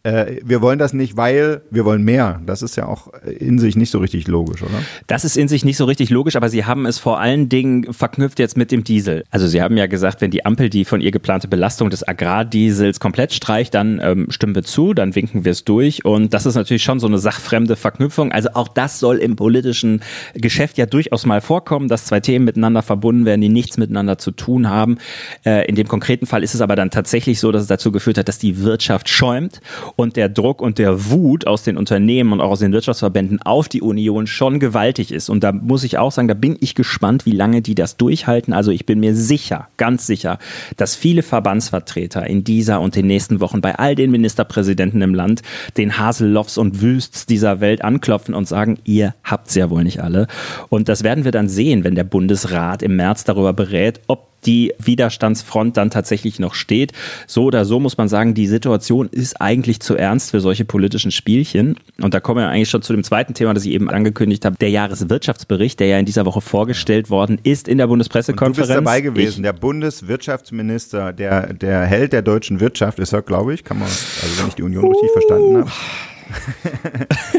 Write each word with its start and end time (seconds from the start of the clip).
äh, 0.05 0.39
wir 0.43 0.61
wollen 0.61 0.77
das 0.77 0.93
nicht, 0.93 1.17
weil 1.17 1.61
wir 1.71 1.83
wollen 1.83 2.03
mehr. 2.03 2.39
Das 2.45 2.61
ist 2.61 2.75
ja 2.75 2.85
auch 2.85 3.11
in 3.23 3.57
sich 3.57 3.75
nicht 3.75 3.89
so 3.89 3.97
richtig 3.97 4.27
logisch, 4.27 4.61
oder? 4.61 4.71
Das 5.07 5.25
ist 5.25 5.35
in 5.35 5.47
sich 5.47 5.65
nicht 5.65 5.77
so 5.77 5.85
richtig 5.85 6.11
logisch, 6.11 6.35
aber 6.35 6.47
Sie 6.47 6.63
haben 6.63 6.85
es 6.85 6.99
vor 6.99 7.19
allen 7.19 7.49
Dingen 7.49 7.91
verknüpft 7.91 8.37
jetzt 8.37 8.55
mit 8.55 8.71
dem 8.71 8.83
Diesel. 8.83 9.23
Also 9.31 9.47
Sie 9.47 9.63
haben 9.63 9.77
ja 9.77 9.87
gesagt, 9.87 10.21
wenn 10.21 10.29
die 10.29 10.45
Ampel 10.45 10.69
die 10.69 10.85
von 10.85 11.01
ihr 11.01 11.09
geplante 11.09 11.47
Belastung 11.47 11.89
des 11.89 12.07
Agrardiesels 12.07 12.99
komplett 12.99 13.33
streicht, 13.33 13.73
dann 13.73 13.99
ähm, 14.03 14.27
stimmen 14.29 14.53
wir 14.53 14.61
zu, 14.61 14.93
dann 14.93 15.15
winken 15.15 15.43
wir 15.43 15.51
es 15.51 15.63
durch. 15.63 16.05
Und 16.05 16.35
das 16.35 16.45
ist 16.45 16.53
natürlich 16.53 16.83
schon 16.83 16.99
so 16.99 17.07
eine 17.07 17.17
sachfremde 17.17 17.75
Verknüpfung. 17.75 18.31
Also 18.31 18.49
auch 18.53 18.67
das 18.67 18.99
soll 18.99 19.17
im 19.17 19.35
politischen 19.35 20.01
Geschäft 20.35 20.77
ja 20.77 20.85
durchaus 20.85 21.25
mal 21.25 21.41
vorkommen, 21.41 21.87
dass 21.87 22.05
zwei 22.05 22.19
Themen 22.19 22.45
miteinander 22.45 22.83
verbunden 22.83 23.25
werden, 23.25 23.41
die 23.41 23.49
nichts 23.49 23.77
miteinander 23.77 24.19
zu 24.19 24.29
tun 24.29 24.69
haben. 24.69 24.99
Äh, 25.43 25.67
in 25.67 25.73
dem 25.73 25.87
konkreten 25.87 26.27
Fall 26.27 26.43
ist 26.43 26.53
es 26.53 26.61
aber 26.61 26.75
dann 26.75 26.91
tatsächlich 26.91 27.39
so, 27.39 27.51
dass 27.51 27.63
es 27.63 27.67
dazu 27.67 27.91
geführt 27.91 28.19
hat, 28.19 28.27
dass 28.27 28.37
die 28.37 28.61
Wirtschaft 28.61 29.09
schäumt 29.09 29.61
und 29.95 30.15
der 30.15 30.29
Druck 30.29 30.61
und 30.61 30.77
der 30.77 31.09
Wut 31.09 31.47
aus 31.47 31.63
den 31.63 31.77
Unternehmen 31.77 32.33
und 32.33 32.41
auch 32.41 32.51
aus 32.51 32.59
den 32.59 32.73
Wirtschaftsverbänden 32.73 33.41
auf 33.41 33.69
die 33.69 33.81
Union 33.81 34.27
schon 34.27 34.59
gewaltig 34.59 35.11
ist. 35.11 35.29
Und 35.29 35.43
da 35.43 35.51
muss 35.51 35.83
ich 35.83 35.97
auch 35.97 36.11
sagen, 36.11 36.27
da 36.27 36.33
bin 36.33 36.57
ich 36.59 36.75
gespannt, 36.75 37.25
wie 37.25 37.31
lange 37.31 37.61
die 37.61 37.75
das 37.75 37.97
durchhalten. 37.97 38.53
Also 38.53 38.71
ich 38.71 38.85
bin 38.85 38.99
mir 38.99 39.15
sicher, 39.15 39.67
ganz 39.77 40.05
sicher, 40.05 40.39
dass 40.77 40.95
viele 40.95 41.23
Verbandsvertreter 41.23 42.27
in 42.27 42.43
dieser 42.43 42.81
und 42.81 42.95
den 42.95 43.07
nächsten 43.07 43.39
Wochen 43.39 43.61
bei 43.61 43.75
all 43.75 43.95
den 43.95 44.11
Ministerpräsidenten 44.11 45.01
im 45.01 45.15
Land 45.15 45.41
den 45.77 45.97
Haselloffs 45.97 46.57
und 46.57 46.81
Wüsts 46.81 47.25
dieser 47.25 47.61
Welt 47.61 47.83
anklopfen 47.83 48.33
und 48.33 48.47
sagen, 48.47 48.77
ihr 48.83 49.15
habt's 49.23 49.55
ja 49.55 49.69
wohl 49.69 49.83
nicht 49.83 50.01
alle. 50.01 50.27
Und 50.69 50.89
das 50.89 51.03
werden 51.03 51.23
wir 51.23 51.31
dann 51.31 51.49
sehen, 51.49 51.83
wenn 51.83 51.95
der 51.95 52.03
Bundesrat 52.03 52.83
im 52.83 52.95
März 52.95 53.23
darüber 53.23 53.53
berät, 53.53 54.01
ob 54.07 54.34
die 54.45 54.73
Widerstandsfront 54.79 55.77
dann 55.77 55.89
tatsächlich 55.89 56.39
noch 56.39 56.53
steht. 56.53 56.93
So 57.27 57.45
oder 57.45 57.65
so 57.65 57.79
muss 57.79 57.97
man 57.97 58.07
sagen, 58.07 58.33
die 58.33 58.47
Situation 58.47 59.07
ist 59.09 59.41
eigentlich 59.41 59.79
zu 59.79 59.95
ernst 59.95 60.31
für 60.31 60.39
solche 60.39 60.65
politischen 60.65 61.11
Spielchen. 61.11 61.77
Und 62.01 62.13
da 62.13 62.19
kommen 62.19 62.41
wir 62.41 62.49
eigentlich 62.49 62.69
schon 62.69 62.81
zu 62.81 62.93
dem 62.93 63.03
zweiten 63.03 63.33
Thema, 63.33 63.53
das 63.53 63.65
ich 63.65 63.71
eben 63.71 63.89
angekündigt 63.89 64.45
habe. 64.45 64.55
Der 64.57 64.69
Jahreswirtschaftsbericht, 64.69 65.79
der 65.79 65.87
ja 65.87 65.99
in 65.99 66.05
dieser 66.05 66.25
Woche 66.25 66.41
vorgestellt 66.41 67.09
worden 67.09 67.39
ist 67.43 67.67
in 67.67 67.77
der 67.77 67.87
Bundespressekonferenz. 67.87 68.69
Und 68.69 68.75
du 68.75 68.75
bist 68.75 68.87
dabei 68.87 69.01
gewesen. 69.01 69.37
Ich, 69.37 69.43
der 69.43 69.53
Bundeswirtschaftsminister, 69.53 71.13
der, 71.13 71.53
der 71.53 71.85
Held 71.85 72.13
der 72.13 72.21
deutschen 72.21 72.59
Wirtschaft 72.59 72.99
ist 72.99 73.13
er, 73.13 73.21
glaube 73.21 73.53
ich, 73.53 73.63
kann 73.63 73.79
man, 73.79 73.87
also 73.87 74.39
wenn 74.39 74.47
ich 74.47 74.55
die 74.55 74.63
Union 74.63 74.85
uh. 74.85 74.89
richtig 74.89 75.11
verstanden 75.11 75.57
habe. 75.57 75.71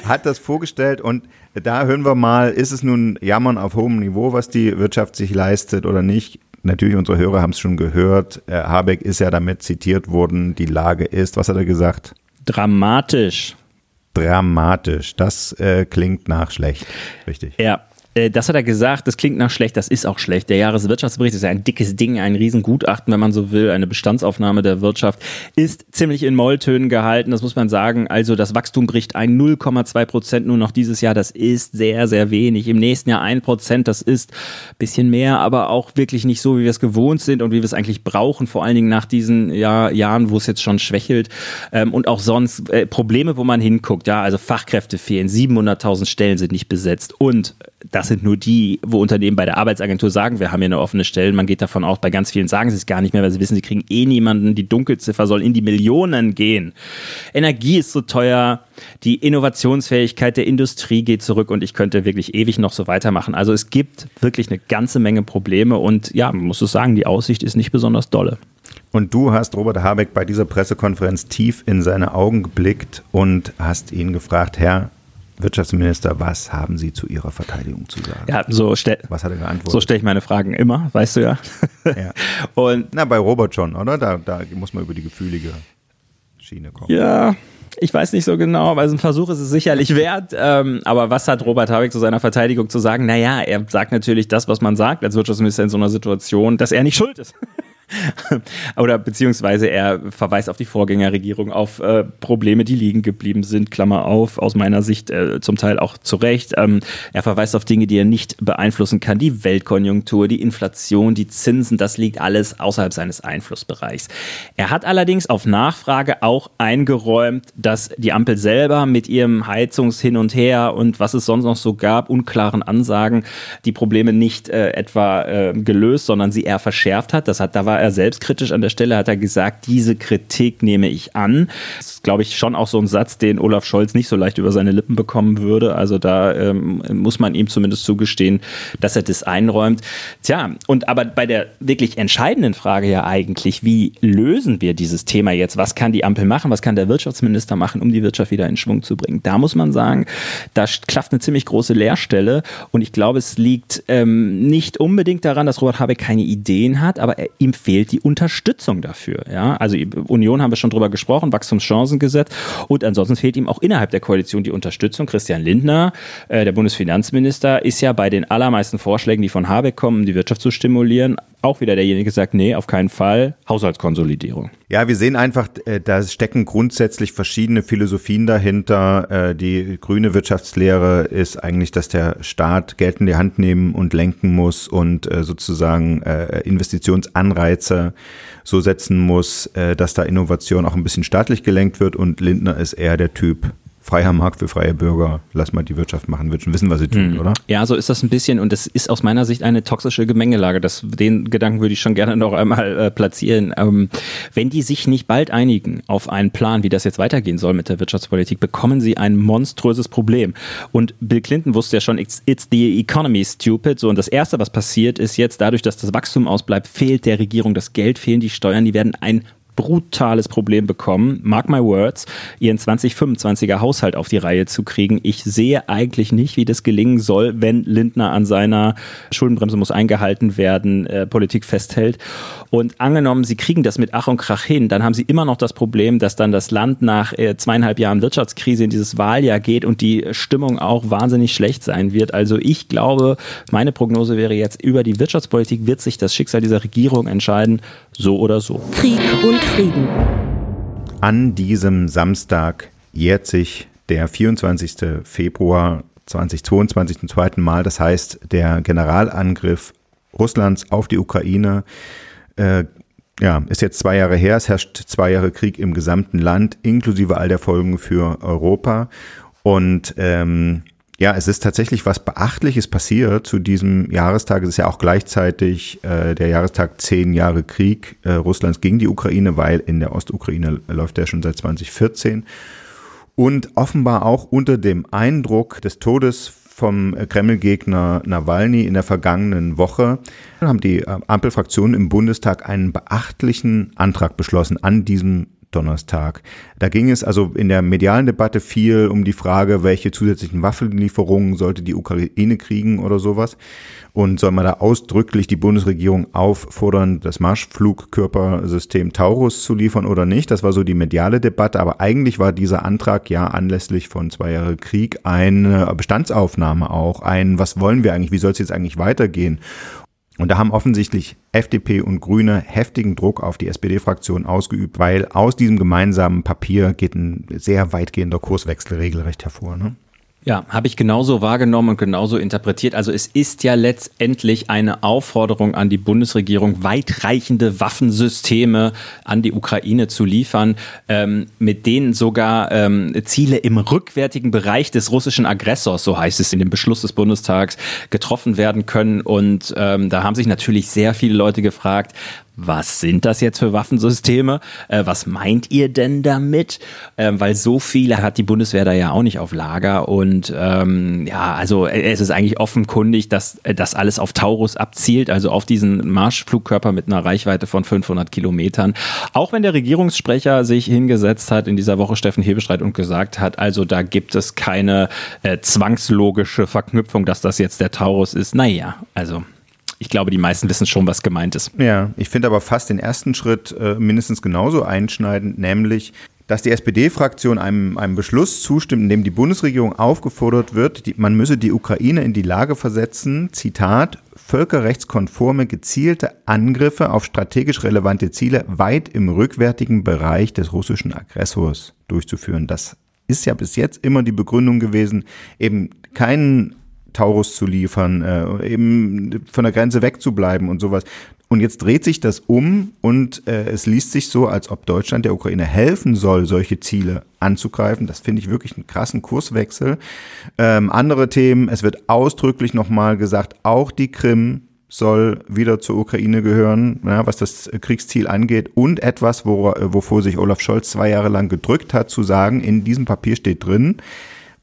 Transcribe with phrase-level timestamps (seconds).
[0.04, 4.32] hat das vorgestellt und da hören wir mal, ist es nun Jammern auf hohem Niveau,
[4.32, 6.40] was die Wirtschaft sich leistet oder nicht?
[6.66, 8.42] Natürlich, unsere Hörer haben es schon gehört.
[8.46, 12.14] Äh, Habeck ist ja damit zitiert worden, die Lage ist, was hat er gesagt?
[12.44, 13.56] Dramatisch.
[14.14, 15.14] Dramatisch.
[15.14, 16.84] Das äh, klingt nach schlecht.
[17.26, 17.54] Richtig.
[17.58, 17.84] Ja,
[18.30, 20.48] das hat er gesagt, das klingt nach schlecht, das ist auch schlecht.
[20.48, 24.62] Der Jahreswirtschaftsbericht ist ja ein dickes Ding, ein Riesengutachten, wenn man so will, eine Bestandsaufnahme
[24.62, 25.20] der Wirtschaft,
[25.54, 28.06] ist ziemlich in Molltönen gehalten, das muss man sagen.
[28.08, 32.30] Also das Wachstum bricht ein 0,2 Prozent nur noch dieses Jahr, das ist sehr, sehr
[32.30, 32.68] wenig.
[32.68, 36.56] Im nächsten Jahr ein Prozent, das ist ein bisschen mehr, aber auch wirklich nicht so,
[36.56, 39.04] wie wir es gewohnt sind und wie wir es eigentlich brauchen, vor allen Dingen nach
[39.04, 41.28] diesen ja, Jahren, wo es jetzt schon schwächelt.
[41.70, 46.38] Ähm, und auch sonst äh, Probleme, wo man hinguckt, ja, also Fachkräfte fehlen, 700.000 Stellen
[46.38, 47.54] sind nicht besetzt und
[47.90, 51.04] das sind nur die, wo Unternehmen bei der Arbeitsagentur sagen, wir haben hier eine offene
[51.04, 51.32] Stelle.
[51.32, 53.40] Man geht davon aus, bei ganz vielen sagen sie es gar nicht mehr, weil sie
[53.40, 54.54] wissen, sie kriegen eh niemanden.
[54.54, 56.72] Die Dunkelziffer soll in die Millionen gehen.
[57.34, 58.60] Energie ist so teuer,
[59.04, 63.34] die Innovationsfähigkeit der Industrie geht zurück und ich könnte wirklich ewig noch so weitermachen.
[63.34, 67.06] Also es gibt wirklich eine ganze Menge Probleme und ja, man muss es sagen, die
[67.06, 68.38] Aussicht ist nicht besonders dolle.
[68.92, 73.92] Und du hast Robert Habeck bei dieser Pressekonferenz tief in seine Augen geblickt und hast
[73.92, 74.90] ihn gefragt, Herr
[75.38, 78.26] Wirtschaftsminister, was haben Sie zu Ihrer Verteidigung zu sagen?
[78.28, 79.72] Ja, so stell, was hat er geantwortet?
[79.72, 81.38] So stelle ich meine Fragen immer, weißt du ja.
[81.84, 82.12] ja.
[82.54, 83.98] Und Na, bei Robert schon, oder?
[83.98, 85.50] Da, da muss man über die gefühlige
[86.38, 86.90] Schiene kommen.
[86.90, 87.34] Ja,
[87.78, 90.32] ich weiß nicht so genau, weil so ein Versuch ist es sicherlich wert.
[90.34, 93.04] Ähm, aber was hat Robert Habeck zu seiner Verteidigung zu sagen?
[93.06, 96.72] Naja, er sagt natürlich das, was man sagt als Wirtschaftsminister in so einer Situation, dass
[96.72, 97.34] er nicht schuld ist.
[98.76, 104.06] Oder beziehungsweise er verweist auf die Vorgängerregierung, auf äh, Probleme, die liegen geblieben sind, Klammer
[104.06, 106.54] auf, aus meiner Sicht äh, zum Teil auch zu Recht.
[106.56, 106.80] Ähm,
[107.12, 111.78] er verweist auf Dinge, die er nicht beeinflussen kann, die Weltkonjunktur, die Inflation, die Zinsen,
[111.78, 114.08] das liegt alles außerhalb seines Einflussbereichs.
[114.56, 120.34] Er hat allerdings auf Nachfrage auch eingeräumt, dass die Ampel selber mit ihrem Heizungshin und
[120.34, 123.24] Her und was es sonst noch so gab, unklaren Ansagen,
[123.64, 127.28] die Probleme nicht äh, etwa äh, gelöst, sondern sie eher verschärft hat.
[127.28, 130.62] Das hat, da war war er selbstkritisch an der Stelle, hat er gesagt, diese Kritik
[130.62, 131.48] nehme ich an.
[131.76, 134.38] Das ist, glaube ich, schon auch so ein Satz, den Olaf Scholz nicht so leicht
[134.38, 135.74] über seine Lippen bekommen würde.
[135.74, 138.40] Also da ähm, muss man ihm zumindest zugestehen,
[138.80, 139.82] dass er das einräumt.
[140.22, 145.32] Tja, und aber bei der wirklich entscheidenden Frage ja eigentlich, wie lösen wir dieses Thema
[145.32, 145.58] jetzt?
[145.58, 146.50] Was kann die Ampel machen?
[146.50, 149.20] Was kann der Wirtschaftsminister machen, um die Wirtschaft wieder in Schwung zu bringen?
[149.22, 150.06] Da muss man sagen,
[150.54, 155.44] da klafft eine ziemlich große Leerstelle und ich glaube, es liegt ähm, nicht unbedingt daran,
[155.44, 159.24] dass Robert Habeck keine Ideen hat, aber er, ihm fehlt die Unterstützung dafür.
[159.28, 159.56] Ja?
[159.56, 162.30] Also Union haben wir schon drüber gesprochen, Wachstumschancengesetz
[162.68, 165.06] und ansonsten fehlt ihm auch innerhalb der Koalition die Unterstützung.
[165.06, 165.92] Christian Lindner,
[166.28, 170.42] äh, der Bundesfinanzminister, ist ja bei den allermeisten Vorschlägen, die von Habeck kommen, die Wirtschaft
[170.42, 174.50] zu stimulieren, auch wieder derjenige, der sagt, nee, auf keinen Fall, Haushaltskonsolidierung.
[174.68, 179.08] Ja, wir sehen einfach, äh, da stecken grundsätzlich verschiedene Philosophien dahinter.
[179.10, 183.92] Äh, die grüne Wirtschaftslehre ist eigentlich, dass der Staat Geld in die Hand nehmen und
[183.92, 187.94] lenken muss und äh, sozusagen Investitionsanreize
[188.42, 191.96] so setzen muss, dass da Innovation auch ein bisschen staatlich gelenkt wird.
[191.96, 193.52] Und Lindner ist eher der Typ,
[193.86, 196.88] freier Markt für freie Bürger, lass mal die Wirtschaft machen, wird schon wissen, was sie
[196.88, 197.20] tun, hm.
[197.20, 197.34] oder?
[197.46, 200.60] Ja, so ist das ein bisschen und das ist aus meiner Sicht eine toxische Gemengelage.
[200.60, 203.54] Das, den Gedanken würde ich schon gerne noch einmal äh, platzieren.
[203.56, 203.88] Ähm,
[204.34, 207.68] wenn die sich nicht bald einigen auf einen Plan, wie das jetzt weitergehen soll mit
[207.68, 210.34] der Wirtschaftspolitik, bekommen sie ein monströses Problem.
[210.72, 213.78] Und Bill Clinton wusste ja schon, it's, it's the economy stupid.
[213.78, 217.20] So, und das Erste, was passiert, ist jetzt dadurch, dass das Wachstum ausbleibt, fehlt der
[217.20, 219.22] Regierung das Geld, fehlen die Steuern, die werden ein
[219.56, 222.06] brutales Problem bekommen, mark my words,
[222.38, 225.00] ihren 2025er Haushalt auf die Reihe zu kriegen.
[225.02, 228.74] Ich sehe eigentlich nicht, wie das gelingen soll, wenn Lindner an seiner
[229.10, 231.98] Schuldenbremse muss eingehalten werden, äh, Politik festhält.
[232.50, 235.36] Und angenommen, sie kriegen das mit Ach und Krach hin, dann haben sie immer noch
[235.36, 239.64] das Problem, dass dann das Land nach äh, zweieinhalb Jahren Wirtschaftskrise in dieses Wahljahr geht
[239.64, 242.14] und die Stimmung auch wahnsinnig schlecht sein wird.
[242.14, 243.16] Also ich glaube,
[243.50, 248.18] meine Prognose wäre jetzt, über die Wirtschaftspolitik wird sich das Schicksal dieser Regierung entscheiden, so
[248.18, 248.60] oder so.
[248.72, 249.88] Krieg und Frieden.
[251.00, 255.02] An diesem Samstag jährt sich der 24.
[255.04, 257.62] Februar 2022 zum zweiten Mal.
[257.62, 259.72] Das heißt, der Generalangriff
[260.18, 261.64] Russlands auf die Ukraine
[262.36, 262.64] äh,
[263.20, 264.36] ja, ist jetzt zwei Jahre her.
[264.36, 268.88] Es herrscht zwei Jahre Krieg im gesamten Land, inklusive all der Folgen für Europa.
[269.42, 270.62] Und ähm,
[270.98, 274.42] ja, es ist tatsächlich was Beachtliches passiert zu diesem Jahrestag.
[274.42, 278.88] Es ist ja auch gleichzeitig äh, der Jahrestag zehn Jahre Krieg äh, Russlands gegen die
[278.88, 282.24] Ukraine, weil in der Ostukraine läuft der schon seit 2014.
[283.14, 289.98] Und offenbar auch unter dem Eindruck des Todes vom Kreml-Gegner Nawalny in der vergangenen Woche
[290.40, 296.22] haben die äh, Ampelfraktionen im Bundestag einen beachtlichen Antrag beschlossen an diesem Donnerstag.
[296.58, 301.36] Da ging es also in der medialen Debatte viel um die Frage, welche zusätzlichen Waffenlieferungen
[301.36, 303.36] sollte die Ukraine kriegen oder sowas.
[303.92, 310.30] Und soll man da ausdrücklich die Bundesregierung auffordern, das Marschflugkörpersystem Taurus zu liefern oder nicht?
[310.30, 311.60] Das war so die mediale Debatte.
[311.60, 317.00] Aber eigentlich war dieser Antrag ja anlässlich von zwei Jahre Krieg eine Bestandsaufnahme auch.
[317.00, 318.12] Ein, was wollen wir eigentlich?
[318.12, 319.40] Wie soll es jetzt eigentlich weitergehen?
[320.18, 325.36] Und da haben offensichtlich FDP und Grüne heftigen Druck auf die SPD-Fraktion ausgeübt, weil aus
[325.36, 329.56] diesem gemeinsamen Papier geht ein sehr weitgehender Kurswechsel regelrecht hervor.
[329.56, 329.76] Ne?
[330.28, 332.74] Ja, habe ich genauso wahrgenommen und genauso interpretiert.
[332.74, 338.72] Also es ist ja letztendlich eine Aufforderung an die Bundesregierung, weitreichende Waffensysteme
[339.04, 340.56] an die Ukraine zu liefern,
[340.88, 346.32] ähm, mit denen sogar ähm, Ziele im rückwärtigen Bereich des russischen Aggressors, so heißt es
[346.32, 347.56] in dem Beschluss des Bundestags,
[347.90, 349.02] getroffen werden können.
[349.02, 351.94] Und ähm, da haben sich natürlich sehr viele Leute gefragt,
[352.36, 354.40] was sind das jetzt für Waffensysteme?
[354.68, 356.60] Äh, was meint ihr denn damit?
[356.98, 359.88] Ähm, weil so viele hat die Bundeswehr da ja auch nicht auf Lager.
[359.88, 364.56] Und ähm, ja, also äh, es ist eigentlich offenkundig, dass äh, das alles auf Taurus
[364.56, 368.74] abzielt, also auf diesen Marschflugkörper mit einer Reichweite von 500 Kilometern.
[369.14, 373.38] Auch wenn der Regierungssprecher sich hingesetzt hat in dieser Woche, Steffen Hebestreit, und gesagt hat,
[373.38, 374.88] also da gibt es keine
[375.22, 378.34] äh, zwangslogische Verknüpfung, dass das jetzt der Taurus ist.
[378.34, 379.24] Naja, also
[379.78, 381.52] ich glaube, die meisten wissen schon, was gemeint ist.
[381.58, 385.92] Ja, ich finde aber fast den ersten Schritt äh, mindestens genauso einschneidend, nämlich
[386.26, 391.14] dass die SPD-Fraktion einem, einem Beschluss zustimmt, in dem die Bundesregierung aufgefordert wird, die, man
[391.16, 398.44] müsse die Ukraine in die Lage versetzen, Zitat, völkerrechtskonforme gezielte Angriffe auf strategisch relevante Ziele
[398.48, 402.48] weit im rückwärtigen Bereich des russischen Aggressors durchzuführen.
[402.48, 405.04] Das ist ja bis jetzt immer die Begründung gewesen,
[405.38, 406.56] eben keinen
[406.96, 410.84] Taurus zu liefern, äh, eben von der Grenze wegzubleiben und sowas.
[411.28, 415.04] Und jetzt dreht sich das um und äh, es liest sich so, als ob Deutschland
[415.04, 417.86] der Ukraine helfen soll, solche Ziele anzugreifen.
[417.86, 419.76] Das finde ich wirklich einen krassen Kurswechsel.
[420.38, 426.22] Ähm, andere Themen, es wird ausdrücklich nochmal gesagt, auch die Krim soll wieder zur Ukraine
[426.22, 428.50] gehören, ja, was das Kriegsziel angeht.
[428.54, 432.64] Und etwas, wo, wovor sich Olaf Scholz zwei Jahre lang gedrückt hat, zu sagen, in
[432.64, 433.76] diesem Papier steht drin,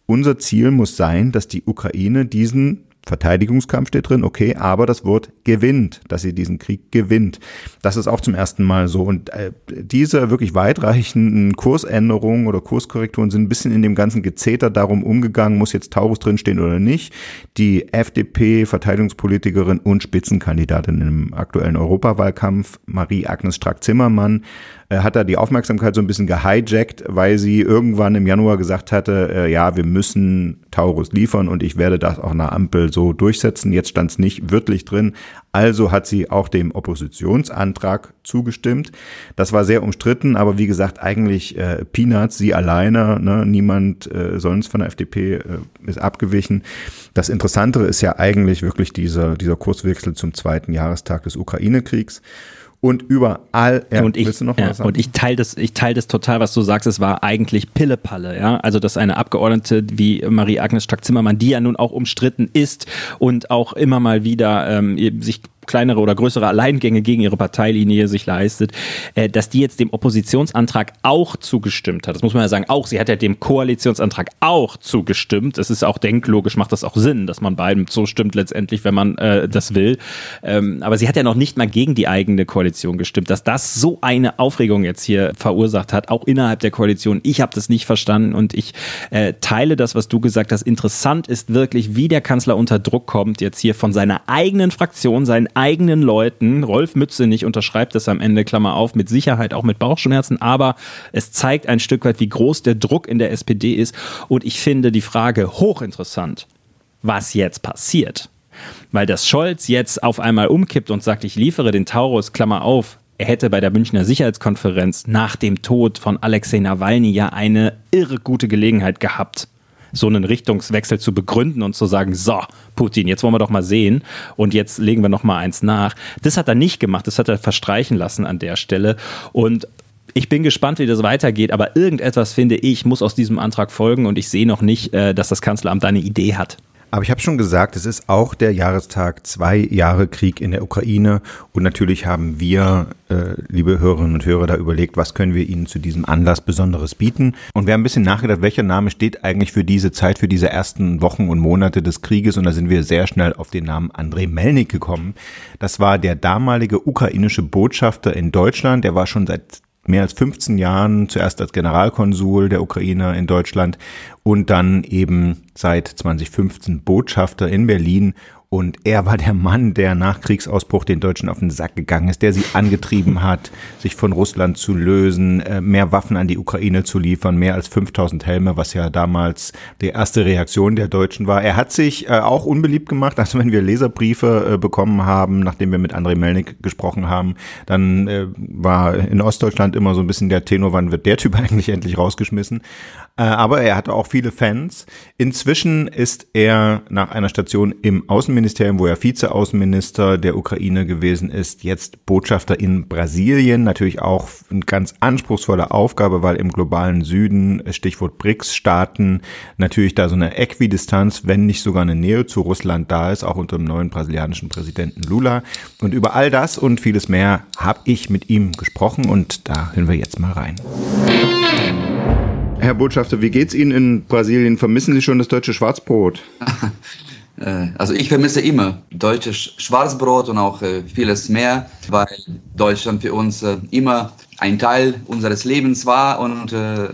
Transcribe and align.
unser 0.06 0.38
Ziel 0.38 0.72
muss 0.72 0.98
sein, 0.98 1.32
dass 1.32 1.48
die 1.48 1.64
Ukraine 1.66 2.26
diesen 2.26 2.86
Verteidigungskampf 3.06 3.90
steht 3.90 4.08
drin, 4.08 4.24
okay, 4.24 4.56
aber 4.56 4.86
das 4.86 5.04
Wort 5.04 5.30
gewinnt, 5.44 6.02
dass 6.08 6.22
sie 6.22 6.34
diesen 6.34 6.58
Krieg 6.58 6.92
gewinnt. 6.92 7.40
Das 7.82 7.98
ist 7.98 8.08
auch 8.08 8.22
zum 8.22 8.34
ersten 8.34 8.64
Mal 8.64 8.88
so. 8.88 9.04
Und 9.04 9.30
äh, 9.32 9.52
diese 9.70 10.30
wirklich 10.30 10.56
weitreichenden 10.56 11.56
Kursänderungen 11.58 12.48
oder 12.48 12.62
Kurskorrekturen 12.62 13.30
sind 13.30 13.44
ein 13.44 13.50
bisschen 13.50 13.74
in 13.74 13.82
dem 13.82 13.96
ganzen 13.96 14.24
Gezeter 14.24 14.70
darum 14.70 15.04
umgegangen, 15.04 15.58
muss 15.58 15.74
jetzt 15.74 15.92
Taurus 15.92 16.20
drinstehen 16.20 16.60
oder 16.60 16.80
nicht. 16.80 17.14
Die 17.58 17.92
FDP-Verteidigungspolitikerin 17.92 19.80
und 19.80 20.02
Spitzenkandidatin 20.02 21.02
im 21.02 21.34
aktuellen 21.34 21.76
Europawahlkampf, 21.76 22.80
Marie-Agnes 22.86 23.56
Strack-Zimmermann, 23.56 24.46
hat 24.90 25.16
er 25.16 25.24
die 25.24 25.38
Aufmerksamkeit 25.38 25.96
so 25.96 26.02
ein 26.02 26.08
bisschen 26.08 26.28
gehijackt, 26.28 27.04
weil 27.08 27.38
sie 27.38 27.62
irgendwann 27.62 28.16
im 28.16 28.28
Januar 28.28 28.58
gesagt 28.58 28.92
hatte, 28.92 29.30
äh, 29.34 29.52
ja, 29.52 29.76
wir 29.76 29.86
müssen 29.86 30.64
Taurus 30.72 31.12
liefern 31.12 31.48
und 31.48 31.64
ich 31.64 31.78
werde 31.78 32.00
das 32.00 32.20
auch 32.20 32.34
nach 32.34 32.52
Ampel 32.52 32.92
so 32.92 33.14
durchsetzen. 33.14 33.72
Jetzt 33.72 33.90
stand 33.90 34.12
es 34.12 34.20
nicht 34.20 34.52
wörtlich 34.52 34.86
drin. 34.86 35.14
Also 35.52 35.92
hat 35.92 36.08
sie 36.08 36.32
auch 36.32 36.48
dem 36.48 36.72
Oppositionsantrag 36.72 38.14
zugestimmt. 38.24 38.92
Das 39.36 39.54
war 39.54 39.66
sehr 39.66 39.84
umstritten, 39.84 40.36
aber 40.36 40.58
wie 40.58 40.66
gesagt, 40.66 41.00
eigentlich 41.02 41.58
äh, 41.58 41.86
Peanuts, 41.86 42.40
sie 42.40 42.56
alleine, 42.56 43.20
ne, 43.22 43.46
niemand 43.46 44.12
äh, 44.12 44.40
sonst 44.40 44.68
von 44.68 44.80
der 44.80 44.88
FDP 44.88 45.36
äh, 45.36 45.42
ist 45.86 46.00
abgewichen. 46.00 46.64
Das 47.14 47.30
Interessantere 47.30 47.86
ist 47.86 48.02
ja 48.02 48.18
eigentlich 48.18 48.64
wirklich 48.64 48.94
dieser, 48.94 49.36
dieser 49.36 49.56
Kurswechsel 49.56 50.14
zum 50.14 50.34
zweiten 50.34 50.74
Jahrestag 50.74 51.24
des 51.24 51.36
Ukraine-Kriegs 51.36 52.24
und 52.84 53.02
überall. 53.02 53.86
Ja, 53.94 54.04
und 54.04 54.18
ich, 54.18 54.28
ja, 54.42 54.74
und 54.84 54.98
ich 54.98 55.12
teile 55.12 55.38
das, 55.38 55.56
ich 55.56 55.72
teile 55.72 55.94
das 55.94 56.08
total, 56.08 56.42
was 56.42 56.54
du 56.54 56.62
sagst. 56.62 56.86
Es 56.86 57.00
war 57.00 57.24
eigentlich 57.24 57.74
Pillepalle, 57.74 58.38
ja. 58.38 58.58
Also, 58.58 58.80
dass 58.80 58.98
eine 58.98 59.16
Abgeordnete 59.16 59.86
wie 59.94 60.22
Marie-Agnes 60.28 60.84
Strack-Zimmermann, 60.84 61.38
die 61.38 61.48
ja 61.48 61.62
nun 61.62 61.78
auch 61.78 61.94
umstritten 61.94 62.50
ist 62.52 62.86
und 63.20 63.50
auch 63.52 63.72
immer 63.72 64.02
mal 64.02 64.26
wieder 64.26 64.70
ähm, 64.70 64.98
sich 65.22 65.40
kleinere 65.66 66.00
oder 66.00 66.16
größere 66.16 66.48
Alleingänge 66.48 67.02
gegen 67.02 67.22
ihre 67.22 67.38
Parteilinie 67.38 68.08
sich 68.08 68.26
leistet, 68.26 68.72
äh, 69.16 69.30
dass 69.30 69.50
die 69.50 69.60
jetzt 69.60 69.80
dem 69.80 69.92
Oppositionsantrag 69.92 70.94
auch 71.04 71.36
zugestimmt 71.38 72.08
hat. 72.08 72.16
Das 72.16 72.24
muss 72.24 72.34
man 72.34 72.44
ja 72.44 72.50
sagen, 72.50 72.66
auch. 72.68 72.88
Sie 72.88 73.00
hat 73.00 73.10
ja 73.10 73.16
dem 73.16 73.40
Koalitionsantrag 73.40 74.30
auch 74.40 74.78
zugestimmt. 74.78 75.58
Es 75.58 75.70
ist 75.70 75.84
auch 75.84 75.98
denklogisch, 75.98 76.58
macht 76.58 76.72
das 76.72 76.84
auch 76.84 76.96
Sinn, 76.96 77.28
dass 77.28 77.42
man 77.42 77.56
beiden 77.56 77.88
zustimmt 77.88 78.36
letztendlich, 78.36 78.84
wenn 78.84 78.94
man 78.94 79.18
äh, 79.18 79.48
das 79.48 79.76
will. 79.76 79.98
Ähm, 80.44 80.82
aber 80.84 80.98
sie 80.98 81.08
hat 81.08 81.16
ja 81.16 81.24
noch 81.24 81.36
nicht 81.36 81.58
mal 81.58 81.68
gegen 81.68 81.96
die 81.96 82.08
eigene 82.08 82.46
Koalition 82.46 82.98
gestimmt. 82.98 83.30
Dass 83.30 83.44
das 83.44 83.76
so 83.76 84.00
eine 84.02 84.40
Aufregung 84.40 84.84
jetzt 84.84 85.04
hier 85.04 85.34
verursacht 85.36 85.94
hat, 85.94 86.10
auch 86.10 86.26
innerhalb 86.26 86.60
der 86.60 86.72
Koalition, 86.72 87.20
ich 87.24 87.42
habe 87.42 87.52
das 87.54 87.70
nicht 87.70 87.86
verstanden 87.86 88.34
und 88.34 88.54
ich 88.54 88.74
äh, 89.12 89.34
teile 89.42 89.76
das, 89.76 89.96
was 89.96 90.08
du 90.08 90.20
gesagt 90.20 90.52
hast. 90.52 90.64
Interessant 90.64 91.28
ist 91.28 91.54
wirklich, 91.54 91.96
wie 91.96 92.08
der 92.08 92.22
Kanzler 92.22 92.58
unter 92.58 92.80
Druck 92.80 93.06
kommt, 93.06 93.42
jetzt 93.42 93.60
hier 93.60 93.76
von 93.76 93.94
seiner 93.94 94.22
eigenen 94.28 94.72
Fraktion, 94.72 95.26
seinen 95.26 95.53
eigenen 95.56 96.02
Leuten. 96.02 96.64
Rolf 96.64 96.96
Mützenich 96.96 97.46
unterschreibt 97.46 97.96
das 97.96 98.10
am 98.10 98.20
Ende, 98.20 98.44
Klammer 98.44 98.76
auf, 98.76 98.96
mit 98.96 99.10
Sicherheit 99.10 99.54
auch 99.54 99.64
mit 99.64 99.80
Bauchschmerzen, 99.80 100.42
aber 100.42 100.76
es 101.12 101.32
zeigt 101.32 101.68
ein 101.68 101.80
Stück 101.80 102.06
weit, 102.06 102.20
wie 102.20 102.30
groß 102.30 102.64
der 102.64 102.76
Druck 102.76 103.08
in 103.08 103.20
der 103.20 103.32
SPD 103.32 103.74
ist. 103.74 103.96
Und 104.28 104.44
ich 104.44 104.60
finde 104.60 104.92
die 104.92 105.02
Frage 105.02 105.52
hochinteressant, 105.60 106.48
was 107.02 107.34
jetzt 107.34 107.62
passiert. 107.62 108.30
Weil 108.92 109.06
das 109.06 109.28
Scholz 109.28 109.68
jetzt 109.68 110.04
auf 110.04 110.20
einmal 110.20 110.48
umkippt 110.48 110.92
und 110.92 111.04
sagt, 111.04 111.24
ich 111.24 111.36
liefere 111.36 111.72
den 111.72 111.86
Taurus, 111.86 112.34
Klammer 112.34 112.62
auf, 112.62 112.98
er 113.18 113.28
hätte 113.28 113.50
bei 113.50 113.62
der 113.62 113.72
Münchner 113.72 114.06
Sicherheitskonferenz 114.06 115.08
nach 115.08 115.36
dem 115.36 115.62
Tod 115.62 115.98
von 115.98 116.18
Alexei 116.18 116.60
Nawalny 116.60 117.12
ja 117.12 117.30
eine 117.30 117.78
irre 117.92 118.18
gute 118.18 118.48
Gelegenheit 118.48 119.00
gehabt, 119.00 119.48
so 119.94 120.08
einen 120.08 120.26
Richtungswechsel 120.26 121.00
zu 121.00 121.14
begründen 121.14 121.62
und 121.62 121.76
zu 121.76 121.86
sagen, 121.86 122.14
so, 122.14 122.42
Putin, 122.76 123.08
jetzt 123.08 123.24
wollen 123.24 123.34
wir 123.34 123.40
doch 123.40 123.50
mal 123.50 123.64
sehen 123.64 124.04
und 124.36 124.54
jetzt 124.54 124.80
legen 124.80 125.02
wir 125.02 125.10
noch 125.10 125.24
mal 125.24 125.38
eins 125.38 125.64
nach. 125.64 125.96
Das 126.22 126.36
hat 126.36 126.48
er 126.48 126.56
nicht 126.56 126.80
gemacht, 126.80 127.08
das 127.08 127.20
hat 127.20 127.30
er 127.30 127.38
verstreichen 127.38 127.96
lassen 127.96 128.26
an 128.26 128.40
der 128.40 128.58
Stelle 128.58 128.98
und 129.32 129.68
ich 130.16 130.30
bin 130.30 130.44
gespannt, 130.44 130.80
wie 130.80 130.86
das 130.86 131.02
weitergeht, 131.02 131.52
aber 131.52 131.76
irgendetwas, 131.76 132.34
finde 132.34 132.56
ich, 132.56 132.86
muss 132.86 133.02
aus 133.02 133.16
diesem 133.16 133.40
Antrag 133.40 133.72
folgen 133.72 134.06
und 134.06 134.18
ich 134.18 134.30
sehe 134.30 134.46
noch 134.46 134.62
nicht, 134.62 134.94
äh, 134.94 135.16
dass 135.16 135.30
das 135.30 135.42
Kanzleramt 135.42 135.86
eine 135.86 136.00
Idee 136.00 136.36
hat. 136.36 136.58
Aber 136.94 137.02
ich 137.02 137.10
habe 137.10 137.22
schon 137.22 137.40
gesagt, 137.40 137.76
es 137.76 137.88
ist 137.88 138.08
auch 138.08 138.36
der 138.36 138.54
Jahrestag 138.54 139.26
zwei 139.26 139.58
Jahre 139.58 140.08
Krieg 140.08 140.40
in 140.40 140.52
der 140.52 140.62
Ukraine 140.62 141.24
und 141.52 141.64
natürlich 141.64 142.06
haben 142.06 142.40
wir, 142.40 142.86
äh, 143.10 143.34
liebe 143.48 143.80
Hörerinnen 143.80 144.14
und 144.14 144.28
Hörer, 144.28 144.46
da 144.46 144.56
überlegt, 144.58 144.96
was 144.96 145.16
können 145.16 145.34
wir 145.34 145.50
Ihnen 145.50 145.66
zu 145.66 145.80
diesem 145.80 146.06
Anlass 146.06 146.42
Besonderes 146.42 146.94
bieten. 146.94 147.34
Und 147.56 147.66
wir 147.66 147.74
haben 147.74 147.82
ein 147.82 147.84
bisschen 147.84 148.04
nachgedacht, 148.04 148.44
welcher 148.44 148.62
Name 148.62 148.92
steht 148.92 149.24
eigentlich 149.24 149.52
für 149.52 149.64
diese 149.64 149.92
Zeit, 149.92 150.20
für 150.20 150.28
diese 150.28 150.52
ersten 150.52 151.02
Wochen 151.02 151.30
und 151.30 151.40
Monate 151.40 151.82
des 151.82 152.04
Krieges 152.04 152.38
und 152.38 152.44
da 152.44 152.52
sind 152.52 152.70
wir 152.70 152.84
sehr 152.84 153.08
schnell 153.08 153.34
auf 153.34 153.50
den 153.50 153.64
Namen 153.64 153.90
Andrei 153.90 154.28
Melnik 154.28 154.70
gekommen. 154.70 155.16
Das 155.58 155.80
war 155.80 155.98
der 155.98 156.14
damalige 156.14 156.88
ukrainische 156.88 157.42
Botschafter 157.42 158.16
in 158.16 158.32
Deutschland, 158.32 158.86
der 158.86 158.94
war 158.94 159.08
schon 159.08 159.26
seit 159.26 159.64
mehr 159.86 160.02
als 160.02 160.14
15 160.14 160.58
Jahren, 160.58 161.10
zuerst 161.10 161.42
als 161.42 161.52
Generalkonsul 161.52 162.50
der 162.50 162.62
Ukraine 162.62 163.18
in 163.18 163.28
Deutschland 163.28 163.78
und 164.24 164.50
dann 164.50 164.84
eben 164.84 165.44
seit 165.56 165.88
2015 165.88 166.82
Botschafter 166.82 167.50
in 167.50 167.68
Berlin 167.68 168.14
und 168.54 168.78
er 168.84 169.08
war 169.08 169.18
der 169.18 169.34
Mann, 169.34 169.74
der 169.74 169.96
nach 169.96 170.22
Kriegsausbruch 170.22 170.84
den 170.84 171.00
Deutschen 171.00 171.28
auf 171.28 171.40
den 171.40 171.50
Sack 171.50 171.76
gegangen 171.76 172.08
ist, 172.08 172.22
der 172.22 172.34
sie 172.34 172.44
angetrieben 172.54 173.24
hat, 173.24 173.50
sich 173.80 173.96
von 173.96 174.12
Russland 174.12 174.60
zu 174.60 174.76
lösen, 174.76 175.42
äh, 175.42 175.60
mehr 175.60 175.92
Waffen 175.92 176.18
an 176.18 176.28
die 176.28 176.38
Ukraine 176.38 176.84
zu 176.84 177.00
liefern, 177.00 177.36
mehr 177.36 177.56
als 177.56 177.68
5000 177.68 178.28
Helme, 178.28 178.56
was 178.56 178.76
ja 178.76 178.92
damals 178.92 179.54
die 179.82 179.88
erste 179.88 180.24
Reaktion 180.26 180.76
der 180.76 180.88
Deutschen 180.88 181.26
war. 181.26 181.42
Er 181.42 181.56
hat 181.56 181.72
sich 181.72 182.08
äh, 182.08 182.20
auch 182.20 182.46
unbeliebt 182.46 182.90
gemacht. 182.90 183.18
Also 183.18 183.40
wenn 183.40 183.52
wir 183.52 183.64
Leserbriefe 183.64 184.52
äh, 184.54 184.58
bekommen 184.60 185.04
haben, 185.04 185.40
nachdem 185.40 185.72
wir 185.72 185.80
mit 185.80 185.96
André 185.96 186.16
Melnik 186.16 186.62
gesprochen 186.62 187.10
haben, 187.10 187.34
dann 187.66 188.08
war 188.38 188.94
in 188.94 189.20
Ostdeutschland 189.20 189.76
immer 189.76 189.96
so 189.96 190.02
ein 190.02 190.08
bisschen 190.08 190.30
der 190.30 190.46
Tenor, 190.46 190.74
wann 190.74 190.92
wird 190.92 191.08
der 191.08 191.18
Typ 191.18 191.36
eigentlich 191.40 191.70
endlich 191.70 191.98
rausgeschmissen? 191.98 192.62
Aber 193.16 193.62
er 193.62 193.76
hatte 193.76 193.94
auch 193.94 194.08
viele 194.08 194.32
Fans. 194.32 194.86
Inzwischen 195.18 195.88
ist 195.88 196.28
er 196.34 196.82
nach 196.90 197.12
einer 197.12 197.30
Station 197.30 197.74
im 197.82 198.10
Außenministerium 198.10 198.34
Außenministerium, 198.44 198.80
wo 198.80 198.88
er 198.88 199.02
Vizeaußenminister 199.02 200.18
der 200.18 200.38
Ukraine 200.38 200.86
gewesen 200.86 201.30
ist, 201.30 201.64
jetzt 201.64 202.06
Botschafter 202.06 202.60
in 202.60 202.88
Brasilien. 202.88 203.64
Natürlich 203.64 204.02
auch 204.02 204.28
eine 204.50 204.62
ganz 204.62 204.96
anspruchsvolle 205.00 205.72
Aufgabe, 205.72 206.24
weil 206.24 206.36
im 206.38 206.50
globalen 206.52 207.04
Süden, 207.04 207.62
Stichwort 207.72 208.18
BRICS-Staaten, 208.18 209.22
natürlich 209.58 209.96
da 209.96 210.10
so 210.10 210.16
eine 210.16 210.38
Äquidistanz, 210.38 211.24
wenn 211.26 211.46
nicht 211.46 211.62
sogar 211.62 211.84
eine 211.84 211.96
Nähe 211.96 212.26
zu 212.26 212.42
Russland 212.42 212.92
da 212.92 213.12
ist, 213.12 213.24
auch 213.24 213.36
unter 213.36 213.58
dem 213.58 213.66
neuen 213.66 213.90
brasilianischen 213.90 214.50
Präsidenten 214.50 215.04
Lula. 215.04 215.44
Und 215.82 215.94
über 215.94 216.16
all 216.16 216.32
das 216.32 216.58
und 216.58 216.80
vieles 216.80 217.10
mehr 217.10 217.44
habe 217.58 217.80
ich 217.86 218.10
mit 218.10 218.30
ihm 218.30 218.52
gesprochen 218.54 219.10
und 219.10 219.48
da 219.48 219.72
hören 219.74 219.88
wir 219.88 219.96
jetzt 219.96 220.20
mal 220.20 220.32
rein. 220.32 220.56
Herr 222.64 222.76
Botschafter, 222.76 223.22
wie 223.22 223.30
geht's 223.30 223.54
Ihnen 223.54 223.72
in 223.72 224.04
Brasilien? 224.06 224.58
Vermissen 224.58 224.94
Sie 224.94 225.02
schon 225.02 225.18
das 225.18 225.28
deutsche 225.28 225.54
Schwarzbrot? 225.54 226.24
Äh, 227.36 227.70
also 227.80 227.94
ich 227.96 228.10
vermisse 228.10 228.42
immer 228.42 228.84
deutsches 228.92 229.56
Schwarzbrot 229.58 230.30
und 230.30 230.38
auch 230.38 230.62
äh, 230.62 230.84
vieles 230.84 231.30
mehr, 231.30 231.68
weil 231.90 232.06
Deutschland 232.56 233.02
für 233.02 233.12
uns 233.14 233.42
äh, 233.42 233.58
immer 233.72 234.14
ein 234.38 234.60
Teil 234.60 235.02
unseres 235.08 235.44
Lebens 235.44 235.88
war 235.88 236.20
und, 236.20 236.54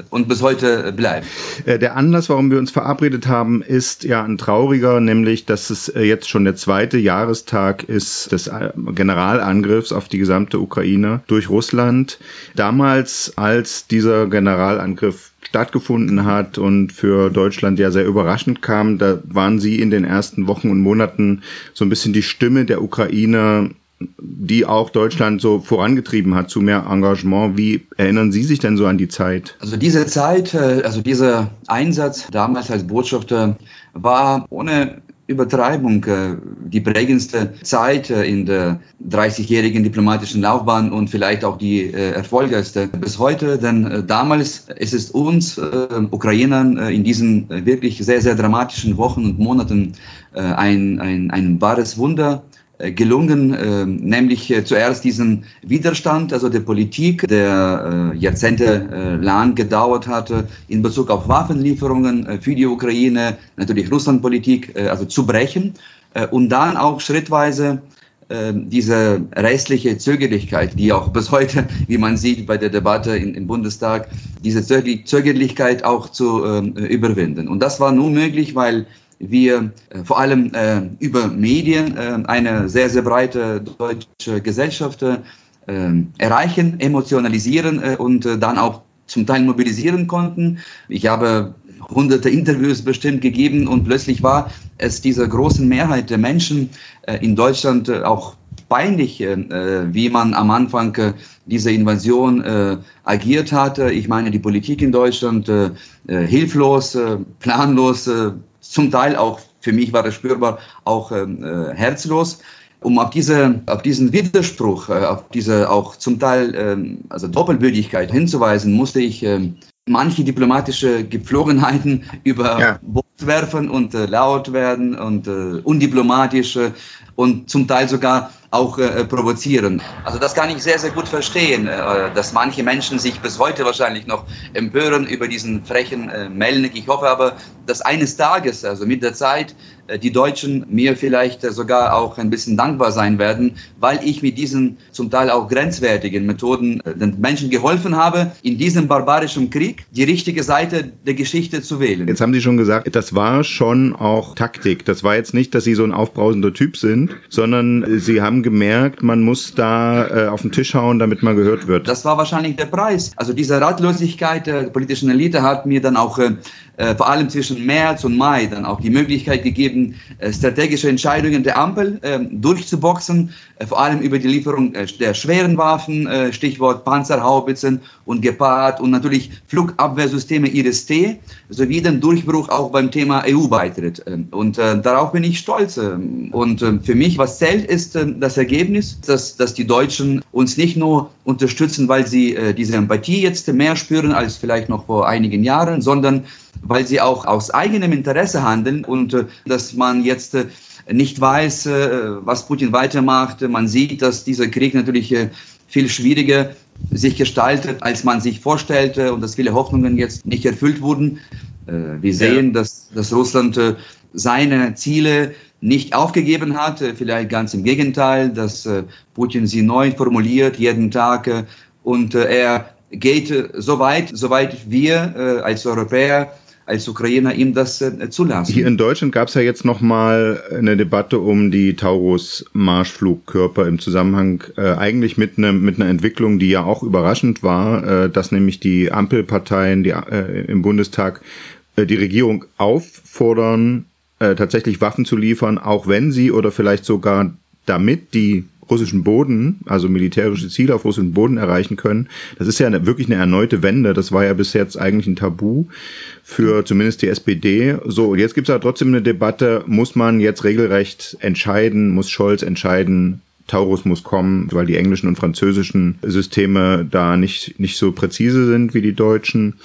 und 0.10 0.27
bis 0.27 0.41
heute 0.41 0.91
bleibt. 0.91 1.25
Der 1.65 1.95
Anlass, 1.95 2.29
warum 2.29 2.51
wir 2.51 2.60
uns 2.60 2.69
verabredet 2.69 3.27
haben, 3.27 3.63
ist 3.63 4.03
ja 4.03 4.23
ein 4.23 4.38
trauriger, 4.38 4.99
nämlich 4.99 5.45
dass 5.45 5.69
es 5.69 5.91
jetzt 5.95 6.29
schon 6.29 6.43
der 6.43 6.55
zweite 6.55 6.97
Jahrestag 6.99 7.84
ist 7.86 8.34
des 8.34 8.51
Generalangriffs 8.93 9.93
auf 9.93 10.10
die 10.10 10.19
gesamte 10.19 10.60
Ukraine 10.60 11.21
durch 11.27 11.49
Russland. 11.49 12.19
Damals, 12.55 13.34
als 13.38 13.88
dieser 13.88 14.27
Generalangriff 14.27 15.32
stattgefunden 15.49 16.25
hat 16.25 16.57
und 16.57 16.91
für 16.91 17.29
Deutschland 17.29 17.79
ja 17.79 17.91
sehr 17.91 18.05
überraschend 18.05 18.62
kam. 18.62 18.97
Da 18.97 19.19
waren 19.25 19.59
Sie 19.59 19.79
in 19.79 19.89
den 19.89 20.05
ersten 20.05 20.47
Wochen 20.47 20.69
und 20.69 20.81
Monaten 20.81 21.41
so 21.73 21.83
ein 21.85 21.89
bisschen 21.89 22.13
die 22.13 22.21
Stimme 22.21 22.65
der 22.65 22.83
Ukraine, 22.83 23.71
die 24.19 24.65
auch 24.65 24.91
Deutschland 24.91 25.41
so 25.41 25.59
vorangetrieben 25.59 26.35
hat 26.35 26.49
zu 26.49 26.62
mehr 26.62 26.85
Engagement. 26.89 27.57
Wie 27.57 27.88
erinnern 27.97 28.31
Sie 28.31 28.43
sich 28.43 28.59
denn 28.59 28.77
so 28.77 28.85
an 28.85 28.97
die 28.97 29.07
Zeit? 29.07 29.57
Also 29.59 29.75
diese 29.75 30.05
Zeit, 30.05 30.53
äh, 30.53 30.83
also 30.83 31.01
dieser 31.01 31.49
Einsatz 31.67 32.27
damals 32.31 32.69
als 32.69 32.85
Botschafter 32.85 33.57
war 33.93 34.45
ohne 34.49 35.01
Übertreibung 35.29 36.03
äh, 36.05 36.37
die 36.65 36.81
prägendste 36.81 37.53
Zeit 37.61 38.09
äh, 38.09 38.23
in 38.23 38.47
der 38.47 38.79
30-jährigen 39.07 39.83
diplomatischen 39.83 40.41
Laufbahn 40.41 40.91
und 40.91 41.11
vielleicht 41.11 41.45
auch 41.45 41.59
die 41.59 41.83
äh, 41.83 42.13
erfolgreichste 42.13 42.87
bis 42.87 43.19
heute. 43.19 43.59
Denn 43.59 44.05
damals 44.07 44.65
ist 44.75 44.93
es 44.93 45.11
uns 45.11 45.59
Ukrainern 45.59 46.77
in 46.77 47.03
diesen 47.03 47.49
wirklich 47.49 47.97
sehr, 47.99 48.21
sehr 48.21 48.35
dramatischen 48.35 48.97
Wochen 48.97 49.25
und 49.25 49.39
Monaten 49.39 49.93
ein, 50.33 50.99
ein, 50.99 51.31
ein 51.31 51.61
wahres 51.61 51.97
Wunder 51.97 52.43
gelungen, 52.79 53.53
äh, 53.53 53.85
nämlich 53.85 54.49
äh, 54.51 54.63
zuerst 54.63 55.03
diesen 55.03 55.43
Widerstand, 55.61 56.31
also 56.31 56.47
der 56.47 56.61
Politik, 56.61 57.27
der 57.27 58.13
jahrzehntelang 58.15 59.55
gedauert 59.55 60.07
hatte 60.07 60.47
in 60.69 60.81
Bezug 60.81 61.09
auf 61.09 61.27
Waffenlieferungen 61.27 62.41
für 62.41 62.55
die 62.55 62.65
Ukraine, 62.65 63.37
natürlich 63.57 63.91
Russlandpolitik, 63.91 64.79
also 64.89 65.05
zu 65.05 65.25
brechen 65.25 65.73
und 66.31 66.49
dann 66.49 66.77
auch 66.77 67.01
schrittweise 67.01 67.81
diese 68.53 69.21
restliche 69.35 69.97
Zögerlichkeit, 69.97 70.77
die 70.77 70.93
auch 70.93 71.09
bis 71.09 71.31
heute, 71.31 71.67
wie 71.87 71.97
man 71.97 72.15
sieht 72.15 72.45
bei 72.45 72.57
der 72.57 72.69
Debatte 72.69 73.17
im 73.17 73.47
Bundestag, 73.47 74.07
diese 74.43 74.63
Zögerlichkeit 74.63 75.83
auch 75.83 76.09
zu 76.09 76.45
überwinden. 76.45 77.47
Und 77.47 77.59
das 77.59 77.79
war 77.79 77.91
nur 77.91 78.09
möglich, 78.09 78.55
weil 78.55 78.85
wir 79.19 79.71
äh, 79.89 80.03
vor 80.03 80.19
allem 80.19 80.53
äh, 80.53 80.82
über 80.99 81.27
Medien 81.27 81.97
äh, 81.97 82.23
eine 82.25 82.69
sehr, 82.69 82.89
sehr 82.89 83.03
breite 83.03 83.62
deutsche 83.62 84.41
Gesellschaft 84.41 85.05
erreichen, 86.17 86.79
emotionalisieren 86.79 87.77
und 87.97 88.25
dann 88.25 88.58
auch 88.58 88.82
zum 89.05 89.27
Teil 89.27 89.43
mobilisieren 89.43 90.08
konnten. 90.08 90.60
Ich 90.88 91.05
habe 91.05 91.53
hunderte 91.88 92.32
Interviews 92.32 92.82
bestimmt 92.82 93.21
gegeben 93.21 93.67
und 93.67 93.84
plötzlich 93.84 94.23
war 94.23 94.49
es 94.79 95.01
dieser 95.01 95.27
großen 95.27 95.67
Mehrheit 95.67 96.10
der 96.10 96.17
Menschen 96.17 96.71
in 97.21 97.36
Deutschland 97.36 97.88
auch 97.91 98.36
peinlich, 98.69 99.19
wie 99.19 100.10
man 100.10 100.34
am 100.34 100.51
Anfang 100.51 101.15
dieser 101.45 101.71
Invasion 101.71 102.43
agiert 103.03 103.51
hatte. 103.51 103.91
Ich 103.91 104.08
meine, 104.08 104.32
die 104.32 104.39
Politik 104.39 104.82
in 104.82 104.91
Deutschland 104.91 105.51
hilflos, 106.08 106.97
planlos, 107.39 108.10
zum 108.69 108.91
Teil 108.91 109.15
auch, 109.15 109.39
für 109.60 109.73
mich 109.73 109.93
war 109.93 110.03
das 110.03 110.13
spürbar, 110.13 110.60
auch 110.86 111.12
ähm, 111.12 111.43
äh, 111.43 111.73
herzlos. 111.75 112.39
Um 112.82 112.97
auf, 112.97 113.10
diese, 113.10 113.62
auf 113.65 113.82
diesen 113.82 114.13
Widerspruch, 114.13 114.89
äh, 114.89 115.05
auf 115.05 115.27
diese 115.29 115.69
auch 115.69 115.97
zum 115.97 116.19
Teil 116.19 116.55
ähm, 116.55 116.99
also 117.10 117.27
Doppelbödigkeit 117.27 118.12
hinzuweisen, 118.12 118.71
musste 118.71 119.01
ich 119.01 119.23
ähm, 119.23 119.58
manche 119.87 120.23
diplomatische 120.23 121.03
Gepflogenheiten 121.03 122.03
über 122.23 122.59
ja. 122.59 122.79
Bord 122.81 123.05
werfen 123.19 123.69
und 123.69 123.93
äh, 123.93 124.05
laut 124.05 124.53
werden 124.53 124.97
und 124.97 125.27
äh, 125.27 125.61
undiplomatisch 125.63 126.57
und 127.15 127.49
zum 127.49 127.67
Teil 127.67 127.89
sogar 127.89 128.31
auch 128.51 128.79
äh, 128.79 129.05
provozieren. 129.05 129.81
Also 130.03 130.17
das 130.17 130.33
kann 130.33 130.49
ich 130.49 130.63
sehr, 130.63 130.79
sehr 130.79 130.91
gut 130.91 131.07
verstehen, 131.07 131.67
äh, 131.67 132.11
dass 132.13 132.33
manche 132.33 132.63
Menschen 132.63 132.97
sich 132.97 133.19
bis 133.19 133.37
heute 133.37 133.65
wahrscheinlich 133.65 134.07
noch 134.07 134.25
empören 134.53 135.05
über 135.05 135.27
diesen 135.27 135.65
frechen 135.65 136.09
äh, 136.09 136.29
Melnick. 136.29 136.75
Ich 136.75 136.87
hoffe 136.87 137.07
aber, 137.09 137.33
dass 137.65 137.81
eines 137.81 138.17
Tages, 138.17 138.65
also 138.65 138.85
mit 138.85 139.03
der 139.03 139.13
Zeit, 139.13 139.51
äh, 139.51 139.55
die 139.97 140.12
Deutschen 140.12 140.65
mir 140.69 140.95
vielleicht 140.95 141.43
äh, 141.43 141.52
sogar 141.52 141.95
auch 141.95 142.17
ein 142.17 142.30
bisschen 142.30 142.58
dankbar 142.58 142.91
sein 142.91 143.19
werden, 143.19 143.56
weil 143.80 143.99
ich 144.04 144.21
mit 144.21 144.38
diesen 144.38 144.78
zum 144.91 145.10
Teil 145.10 145.30
auch 145.30 145.47
grenzwertigen 145.47 146.25
Methoden 146.25 146.82
äh, 146.82 146.95
den 146.95 147.19
Menschen 147.19 147.49
geholfen 147.49 147.95
habe, 147.95 148.32
in 148.43 148.58
diesem 148.58 148.88
barbarischen 148.88 149.49
Krieg 149.49 149.86
die 149.91 150.04
richtige 150.04 150.43
Seite 150.43 150.91
der 151.06 151.13
Geschichte 151.13 151.62
zu 151.62 151.80
wählen. 151.80 152.08
Jetzt 152.08 152.21
haben 152.21 152.34
Sie 152.34 152.41
schon 152.41 152.58
gesagt, 152.58 152.95
das 152.95 153.15
war 153.15 153.43
schon 153.43 153.95
auch 153.95 154.36
Taktik. 154.36 154.86
Das 154.86 155.04
war 155.04 155.15
jetzt 155.15 155.34
nicht, 155.34 155.56
dass 155.56 155.63
Sie 155.63 155.75
so 155.75 155.84
ein 155.84 155.93
aufbrausender 155.93 156.54
Typ 156.54 156.78
sind, 156.78 157.15
sondern 157.30 157.99
Sie 157.99 158.21
haben 158.21 158.43
gemerkt, 158.43 159.02
man 159.02 159.21
muss 159.21 159.56
da 159.56 160.25
äh, 160.25 160.28
auf 160.28 160.41
den 160.41 160.52
Tisch 160.52 160.73
hauen, 160.73 160.99
damit 160.99 161.23
man 161.23 161.36
gehört 161.36 161.67
wird. 161.67 161.88
Das 161.88 162.06
war 162.06 162.17
wahrscheinlich 162.17 162.56
der 162.56 162.65
Preis. 162.65 163.12
Also 163.15 163.34
diese 163.34 163.60
Ratlosigkeit 163.60 164.47
der 164.47 164.63
politischen 164.63 165.10
Elite 165.10 165.41
hat 165.41 165.65
mir 165.65 165.82
dann 165.82 165.97
auch 165.97 166.19
äh, 166.79 166.89
äh, 166.89 166.95
vor 166.95 167.09
allem 167.09 167.29
zwischen 167.29 167.65
März 167.65 168.03
und 168.03 168.17
Mai 168.17 168.45
dann 168.47 168.65
auch 168.65 168.81
die 168.81 168.89
Möglichkeit 168.89 169.43
gegeben, 169.43 169.95
äh, 170.17 170.31
strategische 170.33 170.89
Entscheidungen 170.89 171.43
der 171.43 171.57
Ampel 171.57 171.99
äh, 172.01 172.19
durchzuboxen, 172.31 173.33
äh, 173.57 173.67
vor 173.67 173.79
allem 173.79 173.99
über 173.99 174.17
die 174.17 174.27
Lieferung 174.27 174.73
äh, 174.73 174.85
der 174.85 175.13
schweren 175.13 175.57
Waffen, 175.57 176.07
äh, 176.07 176.33
Stichwort 176.33 176.85
Panzerhaubitzen 176.85 177.81
und 178.05 178.21
Gepard 178.21 178.81
und 178.81 178.91
natürlich 178.91 179.29
Flugabwehrsysteme 179.47 180.47
IRIS-T, 180.47 181.19
sowie 181.49 181.81
den 181.81 182.01
Durchbruch 182.01 182.49
auch 182.49 182.71
beim 182.71 182.91
Thema 182.91 183.23
EU-Beitritt. 183.27 184.03
Und 184.31 184.57
darauf 184.57 185.11
bin 185.11 185.23
ich 185.23 185.39
stolz. 185.39 185.77
Und 185.77 186.59
für 186.83 186.95
mich, 186.95 187.17
was 187.17 187.37
zählt, 187.37 187.65
ist 187.65 187.97
das 188.19 188.37
Ergebnis, 188.37 188.99
dass, 189.01 189.35
dass 189.35 189.53
die 189.53 189.67
Deutschen 189.67 190.21
uns 190.31 190.57
nicht 190.57 190.77
nur 190.77 191.11
unterstützen, 191.23 191.87
weil 191.87 192.07
sie 192.07 192.37
diese 192.57 192.77
Empathie 192.77 193.21
jetzt 193.21 193.51
mehr 193.51 193.75
spüren 193.75 194.11
als 194.11 194.37
vielleicht 194.37 194.69
noch 194.69 194.85
vor 194.85 195.07
einigen 195.07 195.43
Jahren, 195.43 195.81
sondern 195.81 196.25
weil 196.61 196.85
sie 196.85 197.01
auch 197.01 197.25
aus 197.25 197.51
eigenem 197.51 197.91
Interesse 197.91 198.43
handeln 198.43 198.85
und 198.85 199.13
äh, 199.13 199.25
dass 199.45 199.73
man 199.73 200.03
jetzt 200.03 200.35
äh, 200.35 200.45
nicht 200.91 201.19
weiß, 201.19 201.65
äh, 201.67 201.89
was 202.25 202.47
Putin 202.47 202.71
weitermacht. 202.71 203.41
Man 203.41 203.67
sieht, 203.67 204.01
dass 204.01 204.23
dieser 204.23 204.47
Krieg 204.47 204.73
natürlich 204.73 205.15
viel 205.67 205.89
schwieriger 205.89 206.51
sich 206.91 207.15
gestaltet, 207.17 207.83
als 207.83 208.03
man 208.03 208.21
sich 208.21 208.39
vorstellte 208.39 209.13
und 209.13 209.21
dass 209.21 209.35
viele 209.35 209.53
Hoffnungen 209.53 209.97
jetzt 209.97 210.25
nicht 210.25 210.45
erfüllt 210.45 210.81
wurden. 210.81 211.19
Wir 211.67 212.15
sehen, 212.15 212.53
dass, 212.53 212.89
dass 212.95 213.13
Russland 213.13 213.59
seine 214.11 214.73
Ziele 214.73 215.35
nicht 215.61 215.93
aufgegeben 215.93 216.57
hat, 216.57 216.79
vielleicht 216.79 217.29
ganz 217.29 217.53
im 217.53 217.63
Gegenteil, 217.63 218.29
dass 218.29 218.67
Putin 219.13 219.45
sie 219.45 219.61
neu 219.61 219.91
formuliert 219.91 220.57
jeden 220.57 220.89
Tag 220.89 221.45
und 221.83 222.15
er 222.15 222.73
geht 222.89 223.31
so 223.53 223.77
weit, 223.77 224.09
soweit 224.11 224.71
wir 224.71 225.43
als 225.43 225.67
Europäer 225.67 226.33
als 226.69 226.88
Ukrainer 226.88 227.34
ihm 227.34 227.53
das 227.53 227.82
äh, 227.82 228.10
zulassen. 228.10 228.53
Hier 228.53 228.67
in 228.67 228.77
Deutschland 228.77 229.12
gab 229.13 229.27
es 229.27 229.34
ja 229.34 229.41
jetzt 229.41 229.65
nochmal 229.65 230.41
eine 230.51 230.77
Debatte 230.77 231.19
um 231.19 231.51
die 231.51 231.75
Taurus-Marschflugkörper 231.75 233.67
im 233.67 233.79
Zusammenhang 233.79 234.43
äh, 234.55 234.73
eigentlich 234.73 235.17
mit, 235.17 235.38
ne, 235.38 235.51
mit 235.51 235.75
einer 235.75 235.89
Entwicklung, 235.89 236.39
die 236.39 236.49
ja 236.49 236.63
auch 236.63 236.84
überraschend 236.84 237.43
war, 237.43 238.05
äh, 238.05 238.10
dass 238.10 238.32
nämlich 238.32 238.60
die 238.60 238.91
Ampelparteien 238.91 239.84
die, 239.84 239.89
äh, 239.89 240.45
im 240.45 240.62
Bundestag 240.62 241.21
äh, 241.75 241.86
die 241.86 241.95
Regierung 241.95 242.45
auffordern, 242.58 243.86
äh, 244.19 244.36
tatsächlich 244.36 244.79
Waffen 244.79 245.05
zu 245.05 245.17
liefern, 245.17 245.58
auch 245.58 245.88
wenn 245.88 246.12
sie 246.12 246.32
oder 246.32 246.51
vielleicht 246.51 246.86
sogar 246.86 247.34
damit 247.65 248.13
die 248.13 248.45
russischen 248.69 249.03
Boden, 249.03 249.60
also 249.65 249.89
militärische 249.89 250.49
Ziele 250.49 250.75
auf 250.75 250.86
russischen 250.86 251.13
Boden 251.13 251.38
erreichen 251.38 251.75
können. 251.75 252.10
Das 252.38 252.47
ist 252.47 252.60
ja 252.60 252.67
eine, 252.67 252.86
wirklich 252.86 253.08
eine 253.08 253.15
erneute 253.15 253.63
Wende. 253.63 253.93
Das 253.93 254.12
war 254.12 254.25
ja 254.25 254.34
bis 254.34 254.53
jetzt 254.53 254.77
eigentlich 254.77 255.08
ein 255.08 255.15
Tabu 255.15 255.65
für 256.23 256.65
zumindest 256.65 257.01
die 257.01 257.08
SPD. 257.08 257.77
So, 257.86 258.15
jetzt 258.15 258.36
gibt 258.36 258.49
es 258.49 258.53
aber 258.53 258.62
trotzdem 258.62 258.89
eine 258.89 259.01
Debatte, 259.01 259.63
muss 259.65 259.95
man 259.95 260.19
jetzt 260.19 260.43
regelrecht 260.43 261.17
entscheiden, 261.19 261.89
muss 261.89 262.10
Scholz 262.10 262.41
entscheiden, 262.41 263.21
Taurus 263.47 263.84
muss 263.84 264.03
kommen, 264.03 264.47
weil 264.51 264.67
die 264.67 264.77
englischen 264.77 265.08
und 265.08 265.15
französischen 265.15 265.97
Systeme 266.03 266.88
da 266.89 267.17
nicht, 267.17 267.60
nicht 267.60 267.77
so 267.77 267.91
präzise 267.91 268.45
sind 268.45 268.75
wie 268.75 268.82
die 268.82 268.93
deutschen. 268.93 269.55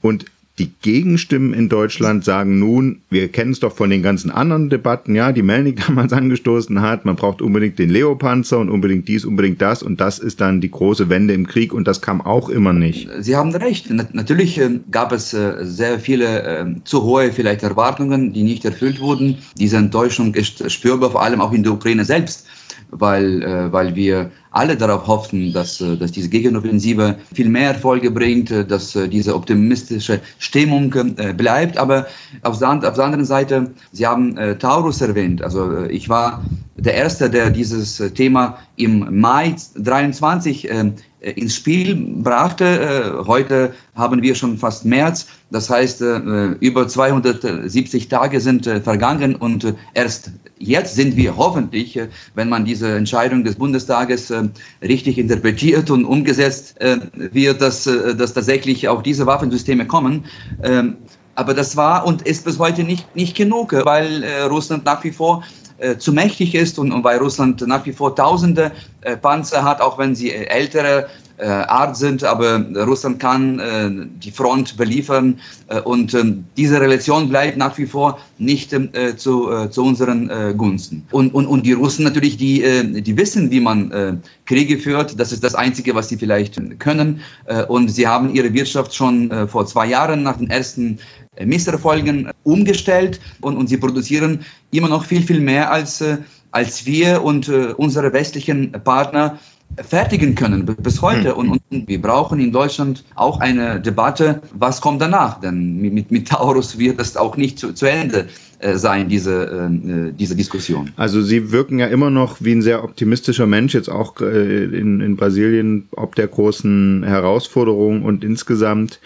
Und 0.00 0.26
die 0.58 0.70
Gegenstimmen 0.82 1.52
in 1.52 1.68
Deutschland 1.68 2.24
sagen 2.24 2.60
nun, 2.60 3.00
wir 3.10 3.28
kennen 3.28 3.50
es 3.50 3.58
doch 3.58 3.74
von 3.74 3.90
den 3.90 4.04
ganzen 4.04 4.30
anderen 4.30 4.70
Debatten, 4.70 5.16
ja, 5.16 5.32
die 5.32 5.42
Melnik 5.42 5.84
damals 5.86 6.12
angestoßen 6.12 6.80
hat, 6.80 7.04
man 7.04 7.16
braucht 7.16 7.42
unbedingt 7.42 7.78
den 7.78 7.90
Leopanzer 7.90 8.58
und 8.58 8.68
unbedingt 8.68 9.08
dies, 9.08 9.24
unbedingt 9.24 9.60
das 9.60 9.82
und 9.82 10.00
das 10.00 10.20
ist 10.20 10.40
dann 10.40 10.60
die 10.60 10.70
große 10.70 11.08
Wende 11.08 11.34
im 11.34 11.48
Krieg 11.48 11.72
und 11.72 11.88
das 11.88 12.00
kam 12.00 12.20
auch 12.20 12.48
immer 12.48 12.72
nicht. 12.72 13.08
Sie 13.18 13.34
haben 13.34 13.52
recht. 13.54 13.90
Natürlich 13.90 14.58
äh, 14.58 14.78
gab 14.90 15.10
es 15.12 15.34
äh, 15.34 15.56
sehr 15.62 15.98
viele 15.98 16.42
äh, 16.42 16.66
zu 16.84 17.02
hohe 17.02 17.32
vielleicht 17.32 17.64
Erwartungen, 17.64 18.32
die 18.32 18.44
nicht 18.44 18.64
erfüllt 18.64 19.00
wurden. 19.00 19.38
Diese 19.58 19.76
Enttäuschung 19.76 20.34
ist 20.34 20.70
spürbar, 20.70 21.10
vor 21.10 21.22
allem 21.22 21.40
auch 21.40 21.52
in 21.52 21.64
der 21.64 21.72
Ukraine 21.72 22.04
selbst 22.04 22.46
weil, 22.90 23.42
äh, 23.42 23.72
weil 23.72 23.94
wir 23.94 24.30
alle 24.54 24.76
darauf 24.76 25.06
hoffen, 25.08 25.52
dass, 25.52 25.80
äh, 25.80 25.96
dass 25.96 26.12
diese 26.12 26.28
Gegenoffensive 26.28 27.16
viel 27.34 27.48
mehr 27.48 27.72
Erfolge 27.72 28.10
bringt, 28.10 28.50
äh, 28.50 28.64
dass 28.64 28.94
äh, 28.94 29.08
diese 29.08 29.34
optimistische 29.34 30.20
Stimmung 30.38 30.94
bleibt. 31.36 31.76
Aber 31.76 32.06
auf 32.42 32.58
der, 32.58 32.70
auf 32.70 32.94
der 32.94 33.04
anderen 33.04 33.24
Seite, 33.24 33.72
Sie 33.92 34.06
haben 34.06 34.36
Taurus 34.58 35.00
erwähnt. 35.00 35.42
Also 35.42 35.84
ich 35.84 36.08
war 36.08 36.44
der 36.76 36.94
Erste, 36.94 37.30
der 37.30 37.50
dieses 37.50 37.96
Thema 38.14 38.58
im 38.76 39.20
Mai 39.20 39.56
23 39.76 40.70
äh, 40.70 40.92
ins 41.30 41.54
Spiel 41.54 41.94
brachte. 41.94 42.64
Äh, 42.64 43.26
heute 43.26 43.74
haben 43.94 44.22
wir 44.22 44.34
schon 44.34 44.58
fast 44.58 44.84
März. 44.84 45.26
Das 45.50 45.70
heißt, 45.70 46.02
äh, 46.02 46.16
über 46.60 46.86
270 46.86 48.08
Tage 48.08 48.40
sind 48.40 48.66
äh, 48.66 48.80
vergangen 48.80 49.34
und 49.34 49.74
erst 49.94 50.32
jetzt 50.58 50.94
sind 50.94 51.16
wir 51.16 51.36
hoffentlich, 51.36 51.98
wenn 52.34 52.48
man 52.48 52.64
diese 52.64 52.94
Entscheidung 52.94 53.44
des 53.44 53.56
Bundestages 53.56 54.32
richtig 54.80 55.18
interpretiert 55.18 55.90
und 55.90 56.04
umgesetzt 56.04 56.76
wird, 57.14 57.60
dass, 57.60 57.84
dass 57.84 58.32
tatsächlich 58.32 58.88
auch 58.88 59.02
diese 59.02 59.26
Waffensysteme 59.26 59.86
kommen. 59.86 60.24
Ähm, 60.62 60.96
aber 61.34 61.52
das 61.52 61.76
war 61.76 62.06
und 62.06 62.22
ist 62.22 62.44
bis 62.44 62.58
heute 62.58 62.84
nicht, 62.84 63.14
nicht 63.16 63.36
genug, 63.36 63.72
weil 63.84 64.24
Russland 64.48 64.84
nach 64.84 65.02
wie 65.04 65.10
vor 65.10 65.42
äh, 65.78 65.96
zu 65.96 66.12
mächtig 66.12 66.54
ist 66.54 66.78
und, 66.78 66.92
und 66.92 67.04
weil 67.04 67.18
Russland 67.18 67.66
nach 67.66 67.84
wie 67.86 67.92
vor 67.92 68.14
tausende 68.14 68.72
äh, 69.00 69.16
Panzer 69.16 69.64
hat, 69.64 69.80
auch 69.80 69.98
wenn 69.98 70.14
sie 70.14 70.30
äh, 70.30 70.44
ältere 70.44 71.08
äh, 71.36 71.46
Art 71.46 71.96
sind, 71.96 72.22
aber 72.22 72.64
Russland 72.86 73.18
kann 73.18 73.58
äh, 73.58 73.90
die 74.22 74.30
Front 74.30 74.76
beliefern 74.76 75.40
äh, 75.66 75.80
und 75.80 76.14
ähm, 76.14 76.44
diese 76.56 76.80
Relation 76.80 77.28
bleibt 77.28 77.56
nach 77.56 77.76
wie 77.76 77.86
vor 77.86 78.20
nicht 78.38 78.72
äh, 78.72 79.16
zu, 79.16 79.50
äh, 79.50 79.70
zu 79.70 79.84
unseren 79.84 80.56
Gunsten. 80.56 81.06
Und, 81.10 81.34
und, 81.34 81.46
und 81.46 81.66
die 81.66 81.72
Russen 81.72 82.04
natürlich, 82.04 82.36
die, 82.36 83.02
die 83.02 83.16
wissen, 83.16 83.50
wie 83.50 83.60
man 83.60 84.22
Kriege 84.46 84.78
führt, 84.78 85.18
das 85.18 85.32
ist 85.32 85.42
das 85.44 85.54
Einzige, 85.54 85.94
was 85.94 86.08
sie 86.08 86.16
vielleicht 86.16 86.78
können 86.78 87.20
und 87.68 87.88
sie 87.88 88.06
haben 88.06 88.34
ihre 88.34 88.52
Wirtschaft 88.52 88.94
schon 88.94 89.48
vor 89.48 89.66
zwei 89.66 89.86
Jahren 89.86 90.22
nach 90.22 90.36
den 90.36 90.50
ersten 90.50 90.98
Misserfolgen 91.42 92.30
umgestellt 92.42 93.20
und, 93.40 93.56
und 93.56 93.68
sie 93.68 93.76
produzieren 93.76 94.40
immer 94.70 94.88
noch 94.88 95.04
viel, 95.04 95.22
viel 95.22 95.40
mehr 95.40 95.70
als, 95.70 96.00
äh, 96.00 96.18
als 96.50 96.86
wir 96.86 97.22
und 97.22 97.48
äh, 97.48 97.74
unsere 97.76 98.12
westlichen 98.12 98.72
Partner 98.72 99.38
fertigen 99.82 100.34
können 100.34 100.66
bis 100.66 101.02
heute. 101.02 101.30
Hm. 101.30 101.36
Und, 101.36 101.60
und, 101.70 101.88
wir 101.88 102.00
brauchen 102.00 102.38
in 102.38 102.52
Deutschland 102.52 103.04
auch 103.16 103.40
eine 103.40 103.80
Debatte, 103.80 104.42
was 104.52 104.80
kommt 104.80 105.00
danach. 105.00 105.40
Denn 105.40 105.78
mit, 105.80 106.12
mit 106.12 106.28
Taurus 106.28 106.78
wird 106.78 107.00
es 107.00 107.16
auch 107.16 107.36
nicht 107.36 107.58
zu, 107.58 107.72
zu 107.72 107.86
Ende 107.86 108.28
sein, 108.76 109.08
diese, 109.08 109.68
äh, 109.68 110.12
diese 110.12 110.36
Diskussion. 110.36 110.92
Also 110.96 111.22
Sie 111.22 111.52
wirken 111.52 111.78
ja 111.78 111.86
immer 111.86 112.10
noch 112.10 112.38
wie 112.40 112.52
ein 112.52 112.62
sehr 112.62 112.82
optimistischer 112.84 113.46
Mensch, 113.46 113.74
jetzt 113.74 113.90
auch 113.90 114.20
äh, 114.20 114.64
in, 114.64 115.00
in 115.00 115.16
Brasilien, 115.16 115.88
ob 115.90 116.14
der 116.14 116.28
großen 116.28 117.02
Herausforderung 117.04 118.04
und 118.04 118.24
insgesamt. 118.24 119.00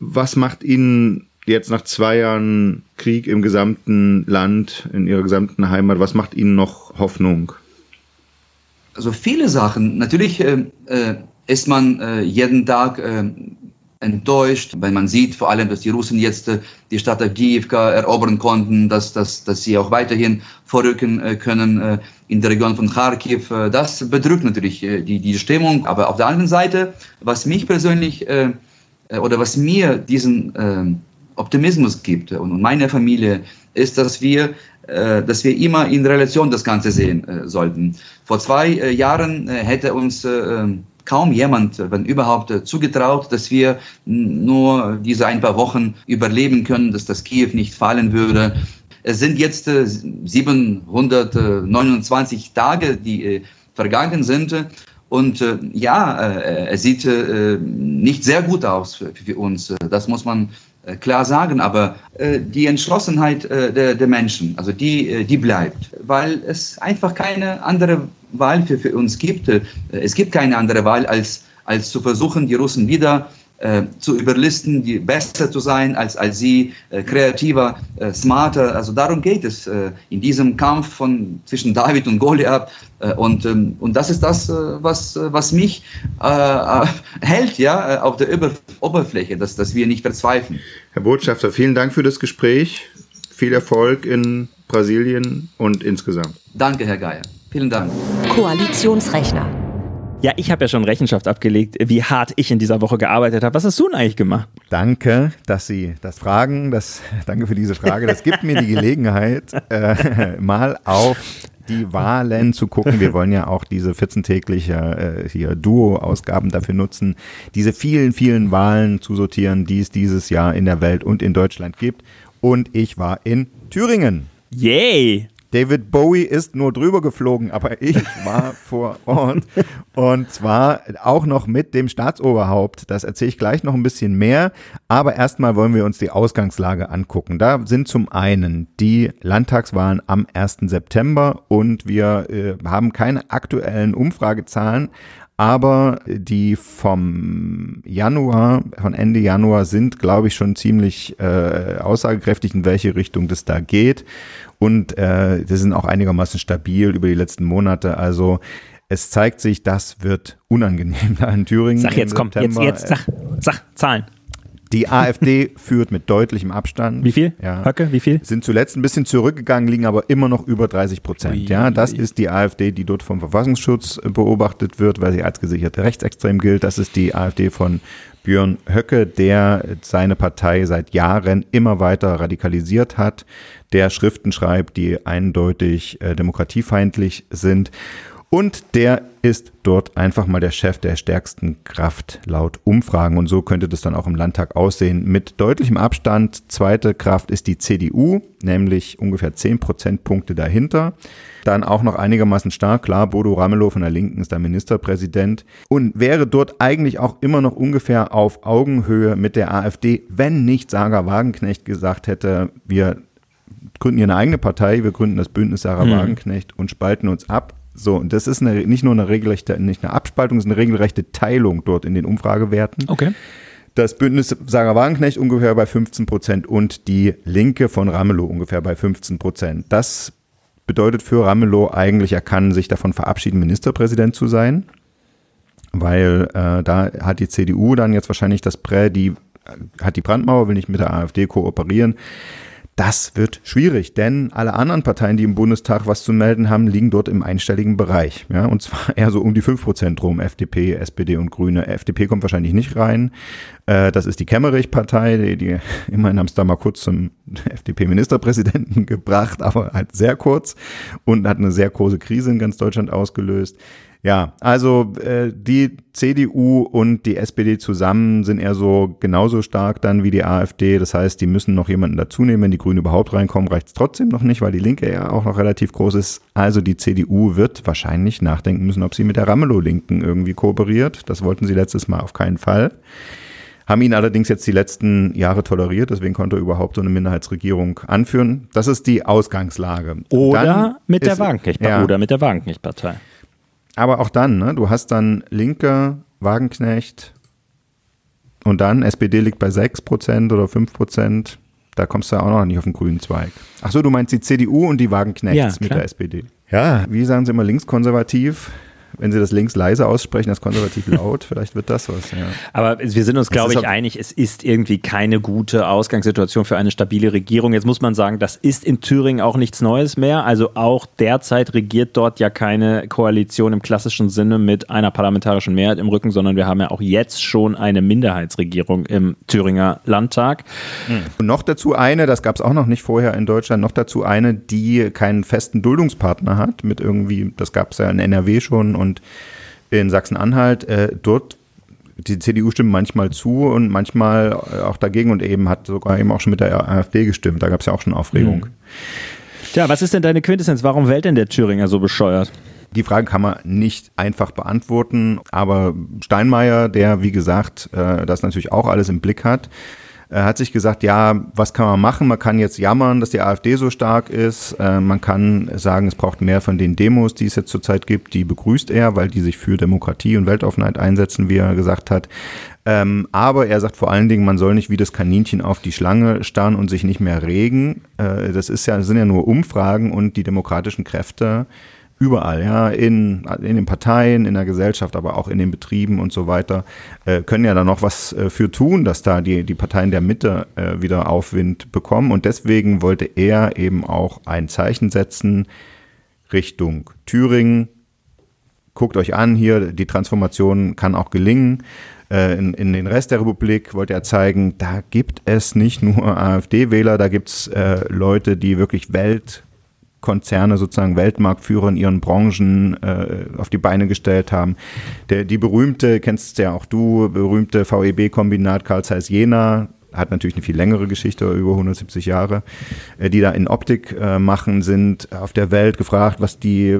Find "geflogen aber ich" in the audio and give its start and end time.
127.00-127.96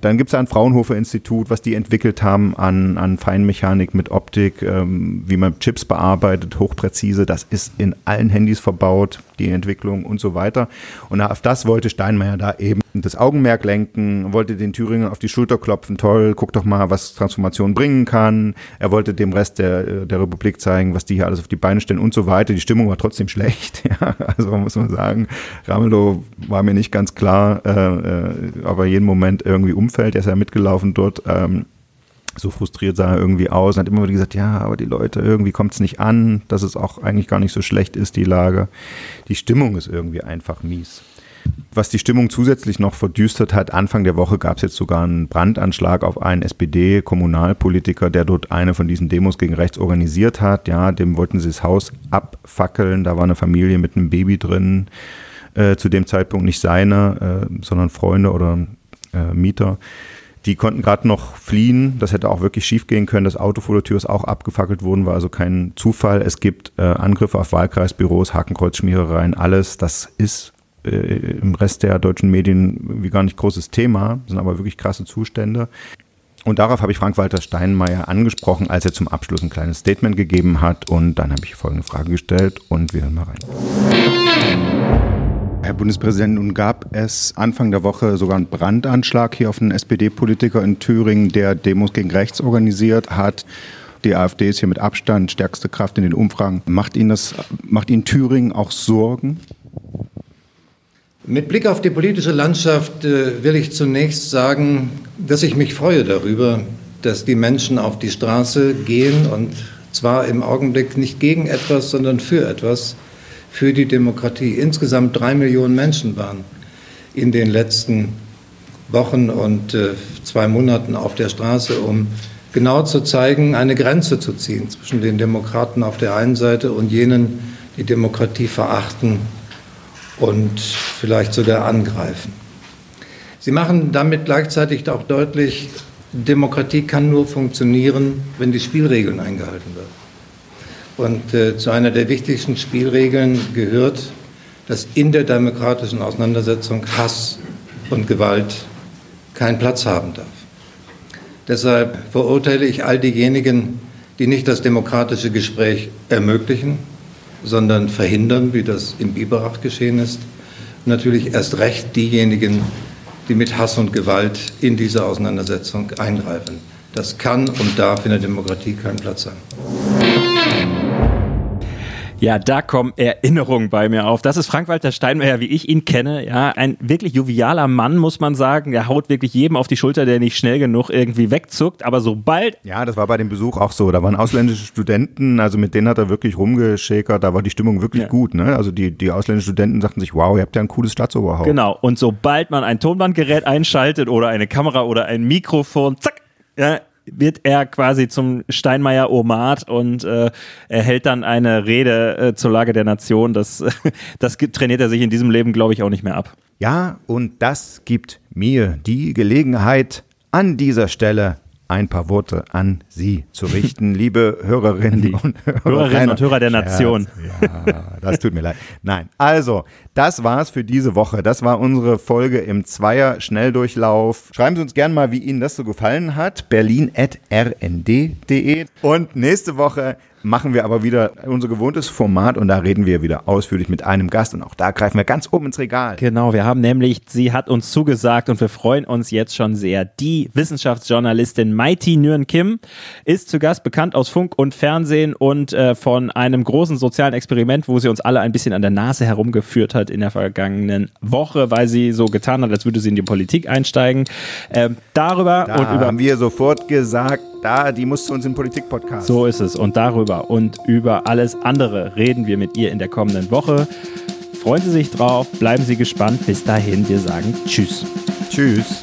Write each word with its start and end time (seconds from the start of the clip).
dann 0.00 0.18
gibt 0.18 0.30
es 0.30 0.34
ein 0.34 0.46
Fraunhofer 0.46 0.96
Institut, 0.96 1.50
was 1.50 1.62
die 1.62 1.74
entwickelt 1.74 2.22
haben 2.22 2.56
an, 2.56 2.98
an 2.98 3.18
Feinmechanik 3.18 3.94
mit 3.94 4.10
Optik, 4.10 4.62
ähm, 4.62 5.24
wie 5.26 5.36
man 5.36 5.58
Chips 5.60 5.84
bearbeitet, 5.84 6.58
hochpräzise, 6.58 7.26
das 7.26 7.46
ist 7.50 7.72
in 7.78 7.94
allen 8.04 8.30
Handys 8.30 8.60
verbaut, 8.60 9.20
die 9.38 9.48
Entwicklung 9.48 10.04
und 10.04 10.20
so 10.20 10.34
weiter. 10.34 10.68
Und 11.08 11.20
auf 11.20 11.40
das 11.40 11.66
wollte 11.66 11.90
Steinmeier 11.90 12.36
da 12.36 12.54
eben 12.58 12.82
das 12.94 13.16
Augenmerk 13.16 13.64
lenken, 13.64 14.32
wollte 14.32 14.56
den 14.56 14.72
Thüringen 14.72 15.08
auf 15.08 15.18
die 15.18 15.28
Schulter 15.28 15.58
klopfen, 15.58 15.96
toll, 15.96 16.34
guck 16.34 16.52
doch 16.52 16.64
mal, 16.64 16.90
was 16.90 17.14
Transformation 17.14 17.74
bringen 17.74 18.04
kann. 18.04 18.54
Er 18.78 18.90
wollte 18.90 19.14
dem 19.14 19.32
Rest 19.32 19.58
der, 19.58 20.04
der 20.04 20.20
Republik 20.20 20.60
zeigen, 20.60 20.94
was 20.94 21.04
die 21.04 21.14
hier 21.14 21.26
alles 21.26 21.40
auf 21.40 21.48
die 21.48 21.56
Beine 21.56 21.80
stellen 21.80 22.00
und 22.00 22.12
so 22.12 22.26
weiter. 22.26 22.41
Die 22.48 22.60
Stimmung 22.60 22.88
war 22.88 22.96
trotzdem 22.96 23.28
schlecht, 23.28 23.82
ja, 24.00 24.14
also 24.36 24.56
muss 24.56 24.76
man 24.76 24.90
sagen, 24.90 25.28
Ramelow 25.66 26.22
war 26.48 26.62
mir 26.62 26.74
nicht 26.74 26.92
ganz 26.92 27.14
klar, 27.14 27.62
äh, 27.64 27.70
äh, 27.70 28.64
aber 28.64 28.86
jeden 28.86 29.04
Moment 29.04 29.42
irgendwie 29.42 29.72
umfällt, 29.72 30.14
er 30.14 30.20
ist 30.20 30.26
ja 30.26 30.36
mitgelaufen 30.36 30.94
dort, 30.94 31.22
ähm, 31.26 31.66
so 32.36 32.50
frustriert 32.50 32.96
sah 32.96 33.12
er 33.12 33.18
irgendwie 33.18 33.50
aus 33.50 33.76
und 33.76 33.80
hat 33.80 33.88
immer 33.88 34.02
wieder 34.02 34.12
gesagt, 34.12 34.34
ja, 34.34 34.58
aber 34.58 34.76
die 34.76 34.86
Leute, 34.86 35.20
irgendwie 35.20 35.52
kommt 35.52 35.74
es 35.74 35.80
nicht 35.80 36.00
an, 36.00 36.42
dass 36.48 36.62
es 36.62 36.76
auch 36.76 37.02
eigentlich 37.02 37.28
gar 37.28 37.38
nicht 37.38 37.52
so 37.52 37.60
schlecht 37.60 37.94
ist, 37.96 38.16
die 38.16 38.24
Lage. 38.24 38.68
Die 39.28 39.34
Stimmung 39.34 39.76
ist 39.76 39.86
irgendwie 39.86 40.22
einfach 40.22 40.62
mies. 40.62 41.02
Was 41.74 41.88
die 41.88 41.98
Stimmung 41.98 42.28
zusätzlich 42.28 42.78
noch 42.78 42.94
verdüstert 42.94 43.54
hat, 43.54 43.72
Anfang 43.72 44.04
der 44.04 44.16
Woche 44.16 44.38
gab 44.38 44.58
es 44.58 44.62
jetzt 44.62 44.76
sogar 44.76 45.04
einen 45.04 45.28
Brandanschlag 45.28 46.04
auf 46.04 46.20
einen 46.20 46.42
SPD-Kommunalpolitiker, 46.42 48.10
der 48.10 48.26
dort 48.26 48.52
eine 48.52 48.74
von 48.74 48.88
diesen 48.88 49.08
Demos 49.08 49.38
gegen 49.38 49.54
rechts 49.54 49.78
organisiert 49.78 50.42
hat. 50.42 50.68
Ja, 50.68 50.92
dem 50.92 51.16
wollten 51.16 51.40
sie 51.40 51.48
das 51.48 51.62
Haus 51.62 51.92
abfackeln. 52.10 53.04
Da 53.04 53.16
war 53.16 53.24
eine 53.24 53.36
Familie 53.36 53.78
mit 53.78 53.96
einem 53.96 54.10
Baby 54.10 54.36
drin. 54.36 54.88
Äh, 55.54 55.76
zu 55.76 55.90
dem 55.90 56.06
Zeitpunkt 56.06 56.46
nicht 56.46 56.60
seine, 56.60 57.48
äh, 57.50 57.64
sondern 57.64 57.90
Freunde 57.90 58.32
oder 58.32 58.58
äh, 59.12 59.34
Mieter. 59.34 59.78
Die 60.46 60.56
konnten 60.56 60.82
gerade 60.82 61.06
noch 61.06 61.36
fliehen. 61.36 61.98
Das 61.98 62.12
hätte 62.12 62.28
auch 62.28 62.40
wirklich 62.40 62.66
schief 62.66 62.86
gehen 62.86 63.06
können. 63.06 63.24
Das 63.24 63.36
Auto 63.36 63.60
vor 63.60 63.76
der 63.76 63.84
Tür 63.84 63.96
ist 63.96 64.08
auch 64.08 64.24
abgefackelt 64.24 64.82
worden, 64.82 65.06
war 65.06 65.14
also 65.14 65.28
kein 65.28 65.72
Zufall. 65.76 66.22
Es 66.22 66.40
gibt 66.40 66.72
äh, 66.78 66.82
Angriffe 66.82 67.38
auf 67.38 67.52
Wahlkreisbüros, 67.52 68.34
Hakenkreuzschmierereien, 68.34 69.34
alles. 69.34 69.76
Das 69.76 70.08
ist 70.18 70.51
im 70.84 71.54
Rest 71.54 71.82
der 71.82 71.98
deutschen 71.98 72.30
Medien 72.30 72.78
wie 73.02 73.10
gar 73.10 73.22
nicht 73.22 73.36
großes 73.36 73.70
Thema, 73.70 74.20
sind 74.26 74.38
aber 74.38 74.58
wirklich 74.58 74.76
krasse 74.76 75.04
Zustände. 75.04 75.68
Und 76.44 76.58
darauf 76.58 76.82
habe 76.82 76.90
ich 76.90 76.98
Frank-Walter 76.98 77.40
Steinmeier 77.40 78.08
angesprochen, 78.08 78.68
als 78.68 78.84
er 78.84 78.92
zum 78.92 79.06
Abschluss 79.06 79.42
ein 79.42 79.50
kleines 79.50 79.78
Statement 79.78 80.16
gegeben 80.16 80.60
hat. 80.60 80.88
Und 80.88 81.14
dann 81.14 81.30
habe 81.30 81.42
ich 81.44 81.54
folgende 81.54 81.84
Frage 81.84 82.10
gestellt 82.10 82.60
und 82.68 82.92
wir 82.92 83.02
hören 83.02 83.14
mal 83.14 83.24
rein. 83.24 83.38
Herr 85.62 85.74
Bundespräsident, 85.74 86.34
nun 86.34 86.54
gab 86.54 86.92
es 86.92 87.34
Anfang 87.36 87.70
der 87.70 87.84
Woche 87.84 88.16
sogar 88.16 88.36
einen 88.36 88.46
Brandanschlag 88.46 89.36
hier 89.36 89.48
auf 89.48 89.62
einen 89.62 89.70
SPD-Politiker 89.70 90.64
in 90.64 90.80
Thüringen, 90.80 91.28
der 91.28 91.54
Demos 91.54 91.92
gegen 91.92 92.10
rechts 92.10 92.40
organisiert 92.40 93.10
hat. 93.10 93.46
Die 94.02 94.16
AfD 94.16 94.48
ist 94.48 94.58
hier 94.58 94.68
mit 94.68 94.80
Abstand 94.80 95.30
stärkste 95.30 95.68
Kraft 95.68 95.96
in 95.98 96.02
den 96.02 96.14
Umfragen. 96.14 96.62
Macht 96.66 96.96
Ihnen 96.96 97.10
das, 97.10 97.36
macht 97.62 97.88
Ihnen 97.90 98.04
Thüringen 98.04 98.50
auch 98.50 98.72
Sorgen? 98.72 99.38
Mit 101.24 101.46
Blick 101.46 101.66
auf 101.66 101.80
die 101.80 101.90
politische 101.90 102.32
Landschaft 102.32 103.04
äh, 103.04 103.44
will 103.44 103.54
ich 103.54 103.70
zunächst 103.70 104.30
sagen, 104.30 104.90
dass 105.18 105.44
ich 105.44 105.54
mich 105.54 105.72
freue 105.72 106.02
darüber, 106.02 106.62
dass 107.02 107.24
die 107.24 107.36
Menschen 107.36 107.78
auf 107.78 107.96
die 108.00 108.10
Straße 108.10 108.74
gehen 108.74 109.26
und 109.26 109.52
zwar 109.92 110.26
im 110.26 110.42
Augenblick 110.42 110.96
nicht 110.96 111.20
gegen 111.20 111.46
etwas, 111.46 111.90
sondern 111.90 112.18
für 112.18 112.48
etwas, 112.48 112.96
für 113.52 113.72
die 113.72 113.86
Demokratie. 113.86 114.54
Insgesamt 114.54 115.16
drei 115.16 115.36
Millionen 115.36 115.76
Menschen 115.76 116.16
waren 116.16 116.38
in 117.14 117.30
den 117.30 117.50
letzten 117.50 118.14
Wochen 118.88 119.30
und 119.30 119.74
äh, 119.74 119.90
zwei 120.24 120.48
Monaten 120.48 120.96
auf 120.96 121.14
der 121.14 121.28
Straße, 121.28 121.78
um 121.78 122.08
genau 122.52 122.82
zu 122.82 123.00
zeigen, 123.00 123.54
eine 123.54 123.76
Grenze 123.76 124.18
zu 124.18 124.32
ziehen 124.32 124.70
zwischen 124.70 125.00
den 125.00 125.18
Demokraten 125.18 125.84
auf 125.84 125.98
der 125.98 126.16
einen 126.16 126.34
Seite 126.34 126.72
und 126.72 126.90
jenen, 126.90 127.38
die 127.76 127.84
Demokratie 127.84 128.48
verachten 128.48 129.20
und 130.18 130.60
vielleicht 130.60 131.34
sogar 131.34 131.64
angreifen. 131.64 132.32
Sie 133.40 133.50
machen 133.50 133.92
damit 133.92 134.24
gleichzeitig 134.24 134.88
auch 134.88 135.02
deutlich, 135.02 135.68
Demokratie 136.12 136.82
kann 136.82 137.10
nur 137.10 137.26
funktionieren, 137.26 138.22
wenn 138.38 138.52
die 138.52 138.60
Spielregeln 138.60 139.18
eingehalten 139.18 139.74
werden. 139.74 140.02
Und 140.98 141.34
äh, 141.34 141.56
zu 141.56 141.70
einer 141.70 141.90
der 141.90 142.08
wichtigsten 142.08 142.56
Spielregeln 142.56 143.40
gehört, 143.54 144.12
dass 144.68 144.86
in 144.94 145.10
der 145.10 145.24
demokratischen 145.24 146.02
Auseinandersetzung 146.02 146.84
Hass 146.96 147.38
und 147.90 148.06
Gewalt 148.06 148.54
keinen 149.34 149.58
Platz 149.58 149.86
haben 149.86 150.14
darf. 150.14 150.26
Deshalb 151.48 151.98
verurteile 152.12 152.66
ich 152.66 152.84
all 152.84 152.98
diejenigen, 152.98 153.80
die 154.18 154.26
nicht 154.26 154.46
das 154.46 154.62
demokratische 154.62 155.30
Gespräch 155.30 155.88
ermöglichen, 156.08 156.78
sondern 157.44 157.88
verhindern, 157.88 158.52
wie 158.52 158.62
das 158.62 158.94
im 158.98 159.14
Biberach 159.14 159.60
geschehen 159.60 159.98
ist. 159.98 160.20
natürlich 160.84 161.32
erst 161.32 161.58
recht 161.58 161.94
diejenigen, 161.94 162.60
die 163.28 163.34
mit 163.34 163.56
Hass 163.56 163.78
und 163.78 163.92
Gewalt 163.92 164.38
in 164.60 164.76
diese 164.76 165.04
Auseinandersetzung 165.04 165.92
eingreifen. 165.98 166.58
Das 166.92 167.18
kann 167.18 167.48
und 167.48 167.78
darf 167.78 168.04
in 168.04 168.10
der 168.10 168.20
Demokratie 168.20 168.74
keinen 168.74 168.96
Platz 168.96 169.26
haben. 169.26 170.11
Ja, 172.22 172.38
da 172.38 172.62
kommen 172.62 172.92
Erinnerungen 172.96 173.68
bei 173.68 173.88
mir 173.88 174.06
auf. 174.06 174.22
Das 174.22 174.36
ist 174.36 174.46
Frank-Walter 174.46 174.92
Steinmeier, 174.92 175.40
wie 175.40 175.46
ich 175.46 175.68
ihn 175.68 175.84
kenne. 175.84 176.24
Ja, 176.24 176.50
ein 176.50 176.76
wirklich 176.80 177.14
jovialer 177.14 177.66
Mann, 177.66 177.96
muss 177.96 178.20
man 178.20 178.36
sagen. 178.36 178.70
Der 178.70 178.86
haut 178.86 179.08
wirklich 179.08 179.34
jedem 179.34 179.56
auf 179.56 179.66
die 179.66 179.76
Schulter, 179.76 180.06
der 180.06 180.20
nicht 180.20 180.36
schnell 180.36 180.60
genug 180.60 180.88
irgendwie 180.88 181.32
wegzuckt. 181.32 181.84
Aber 181.84 182.00
sobald. 182.00 182.58
Ja, 182.62 182.84
das 182.84 182.96
war 182.96 183.08
bei 183.08 183.16
dem 183.16 183.28
Besuch 183.28 183.56
auch 183.56 183.72
so. 183.72 183.90
Da 183.90 184.04
waren 184.04 184.14
ausländische 184.14 184.64
Studenten, 184.64 185.40
also 185.40 185.58
mit 185.58 185.74
denen 185.74 185.88
hat 185.88 185.98
er 185.98 186.08
wirklich 186.08 186.38
rumgeschäkert. 186.38 187.24
Da 187.24 187.34
war 187.34 187.42
die 187.42 187.50
Stimmung 187.50 187.82
wirklich 187.82 188.04
ja. 188.04 188.08
gut. 188.08 188.34
Ne? 188.34 188.54
Also 188.56 188.70
die, 188.70 188.96
die 188.96 189.10
ausländischen 189.10 189.46
Studenten 189.46 189.80
sagten 189.80 189.98
sich, 189.98 190.14
wow, 190.14 190.36
ihr 190.36 190.42
habt 190.42 190.54
ja 190.54 190.62
ein 190.62 190.68
cooles 190.68 190.92
Staatsoberhaupt. 190.92 191.48
Genau. 191.48 191.76
Und 191.80 191.98
sobald 191.98 192.52
man 192.52 192.62
ein 192.62 192.78
Tonbandgerät 192.78 193.48
einschaltet 193.48 194.08
oder 194.08 194.28
eine 194.28 194.46
Kamera 194.46 194.82
oder 194.82 195.06
ein 195.06 195.24
Mikrofon, 195.24 195.96
zack, 195.98 196.22
ja, 196.56 196.78
wird 197.06 197.40
er 197.42 197.66
quasi 197.66 198.08
zum 198.08 198.44
Steinmeier 198.48 199.10
Omat 199.10 199.68
und 199.68 200.04
äh, 200.04 200.30
er 200.68 200.82
hält 200.82 201.06
dann 201.06 201.24
eine 201.24 201.66
Rede 201.66 202.18
äh, 202.18 202.34
zur 202.34 202.50
Lage 202.50 202.72
der 202.72 202.84
Nation. 202.84 203.32
Das, 203.32 203.64
das 204.18 204.36
trainiert 204.36 204.80
er 204.80 204.88
sich 204.88 205.00
in 205.00 205.10
diesem 205.10 205.30
Leben, 205.30 205.52
glaube 205.52 205.72
ich, 205.72 205.82
auch 205.82 205.90
nicht 205.90 206.02
mehr 206.02 206.16
ab. 206.16 206.36
Ja, 206.58 207.00
und 207.06 207.42
das 207.42 207.82
gibt 207.84 208.20
mir 208.32 208.78
die 208.86 209.14
Gelegenheit, 209.14 210.04
an 210.30 210.56
dieser 210.56 210.88
Stelle 210.88 211.36
ein 211.72 211.88
paar 211.88 212.08
Worte 212.08 212.44
an 212.52 212.84
Sie 212.88 213.24
zu 213.32 213.46
richten, 213.46 213.94
liebe 213.94 214.38
Hörerinnen 214.42 215.14
und 215.14 215.36
Hörer. 215.44 215.64
Hörerinnen 215.64 216.10
und 216.10 216.20
Hörer 216.20 216.38
der 216.38 216.50
Nation. 216.50 217.08
Ja, 217.40 217.96
das 218.00 218.18
tut 218.18 218.34
mir 218.34 218.42
leid. 218.42 218.56
Nein, 218.82 219.08
also, 219.18 219.64
das 219.94 220.22
war's 220.22 220.50
für 220.50 220.64
diese 220.64 220.94
Woche. 220.94 221.22
Das 221.22 221.42
war 221.42 221.58
unsere 221.58 221.98
Folge 221.98 222.38
im 222.38 222.64
Zweier-Schnelldurchlauf. 222.64 224.30
Schreiben 224.32 224.56
Sie 224.56 224.62
uns 224.62 224.74
gerne 224.74 224.94
mal, 224.94 225.12
wie 225.12 225.18
Ihnen 225.18 225.40
das 225.40 225.56
so 225.56 225.64
gefallen 225.64 226.14
hat. 226.14 226.48
berlin.rnd.de. 226.48 228.66
Und 228.82 229.16
nächste 229.16 229.56
Woche 229.56 229.96
machen 230.22 230.54
wir 230.54 230.64
aber 230.64 230.82
wieder 230.82 231.12
unser 231.26 231.48
gewohntes 231.48 231.88
Format 231.88 232.36
und 232.36 232.48
da 232.48 232.58
reden 232.58 232.86
wir 232.86 233.02
wieder 233.02 233.28
ausführlich 233.28 233.68
mit 233.68 233.84
einem 233.84 234.10
Gast 234.10 234.34
und 234.34 234.42
auch 234.42 234.54
da 234.54 234.70
greifen 234.70 234.96
wir 234.96 235.04
ganz 235.04 235.28
oben 235.30 235.46
ins 235.46 235.58
Regal. 235.58 235.96
Genau, 235.96 236.32
wir 236.32 236.44
haben 236.44 236.60
nämlich, 236.60 237.02
sie 237.08 237.32
hat 237.32 237.48
uns 237.48 237.70
zugesagt 237.72 238.28
und 238.28 238.40
wir 238.40 238.48
freuen 238.48 238.84
uns 238.84 239.10
jetzt 239.10 239.34
schon 239.34 239.54
sehr. 239.54 239.84
Die 239.84 240.30
Wissenschaftsjournalistin 240.34 241.54
Mighty 241.54 241.96
Nguyen 241.96 242.26
Kim 242.26 242.58
ist 243.04 243.28
zu 243.28 243.38
Gast, 243.38 243.64
bekannt 243.64 243.94
aus 243.94 244.08
Funk 244.08 244.34
und 244.36 244.54
Fernsehen 244.54 245.14
und 245.14 245.52
äh, 245.52 245.74
von 245.74 246.10
einem 246.10 246.44
großen 246.44 246.76
sozialen 246.76 247.14
Experiment, 247.14 247.68
wo 247.68 247.78
sie 247.78 247.88
uns 247.88 248.00
alle 248.00 248.20
ein 248.20 248.32
bisschen 248.32 248.52
an 248.52 248.62
der 248.62 248.70
Nase 248.70 249.04
herumgeführt 249.04 249.74
hat 249.74 249.90
in 249.90 250.00
der 250.00 250.10
vergangenen 250.10 250.90
Woche, 251.00 251.50
weil 251.50 251.68
sie 251.68 251.92
so 251.92 252.06
getan 252.06 252.42
hat, 252.42 252.50
als 252.50 252.64
würde 252.64 252.80
sie 252.80 252.90
in 252.90 252.96
die 252.96 253.02
Politik 253.02 253.48
einsteigen. 253.48 254.04
Äh, 254.50 254.70
darüber 254.94 255.44
da 255.46 255.56
und 255.56 255.76
über 255.76 255.86
haben 255.86 255.98
wir 255.98 256.16
sofort 256.16 256.68
gesagt, 256.68 257.22
da, 257.42 257.72
die 257.72 257.84
muss 257.84 258.06
zu 258.06 258.14
uns 258.14 258.24
im 258.24 258.34
Politik-Podcast. 258.34 259.06
So 259.06 259.26
ist 259.26 259.40
es. 259.40 259.56
Und 259.56 259.76
darüber 259.76 260.30
und 260.30 260.58
über 260.66 261.06
alles 261.06 261.36
andere 261.42 261.96
reden 261.96 262.26
wir 262.26 262.38
mit 262.38 262.56
ihr 262.56 262.70
in 262.72 262.78
der 262.78 262.88
kommenden 262.88 263.30
Woche. 263.30 263.66
Freuen 264.42 264.62
Sie 264.62 264.70
sich 264.70 264.90
drauf, 264.90 265.28
bleiben 265.38 265.64
Sie 265.64 265.76
gespannt. 265.76 266.24
Bis 266.26 266.44
dahin, 266.44 266.88
wir 266.88 266.98
sagen 266.98 267.34
Tschüss. 267.46 267.84
Tschüss. 268.30 268.82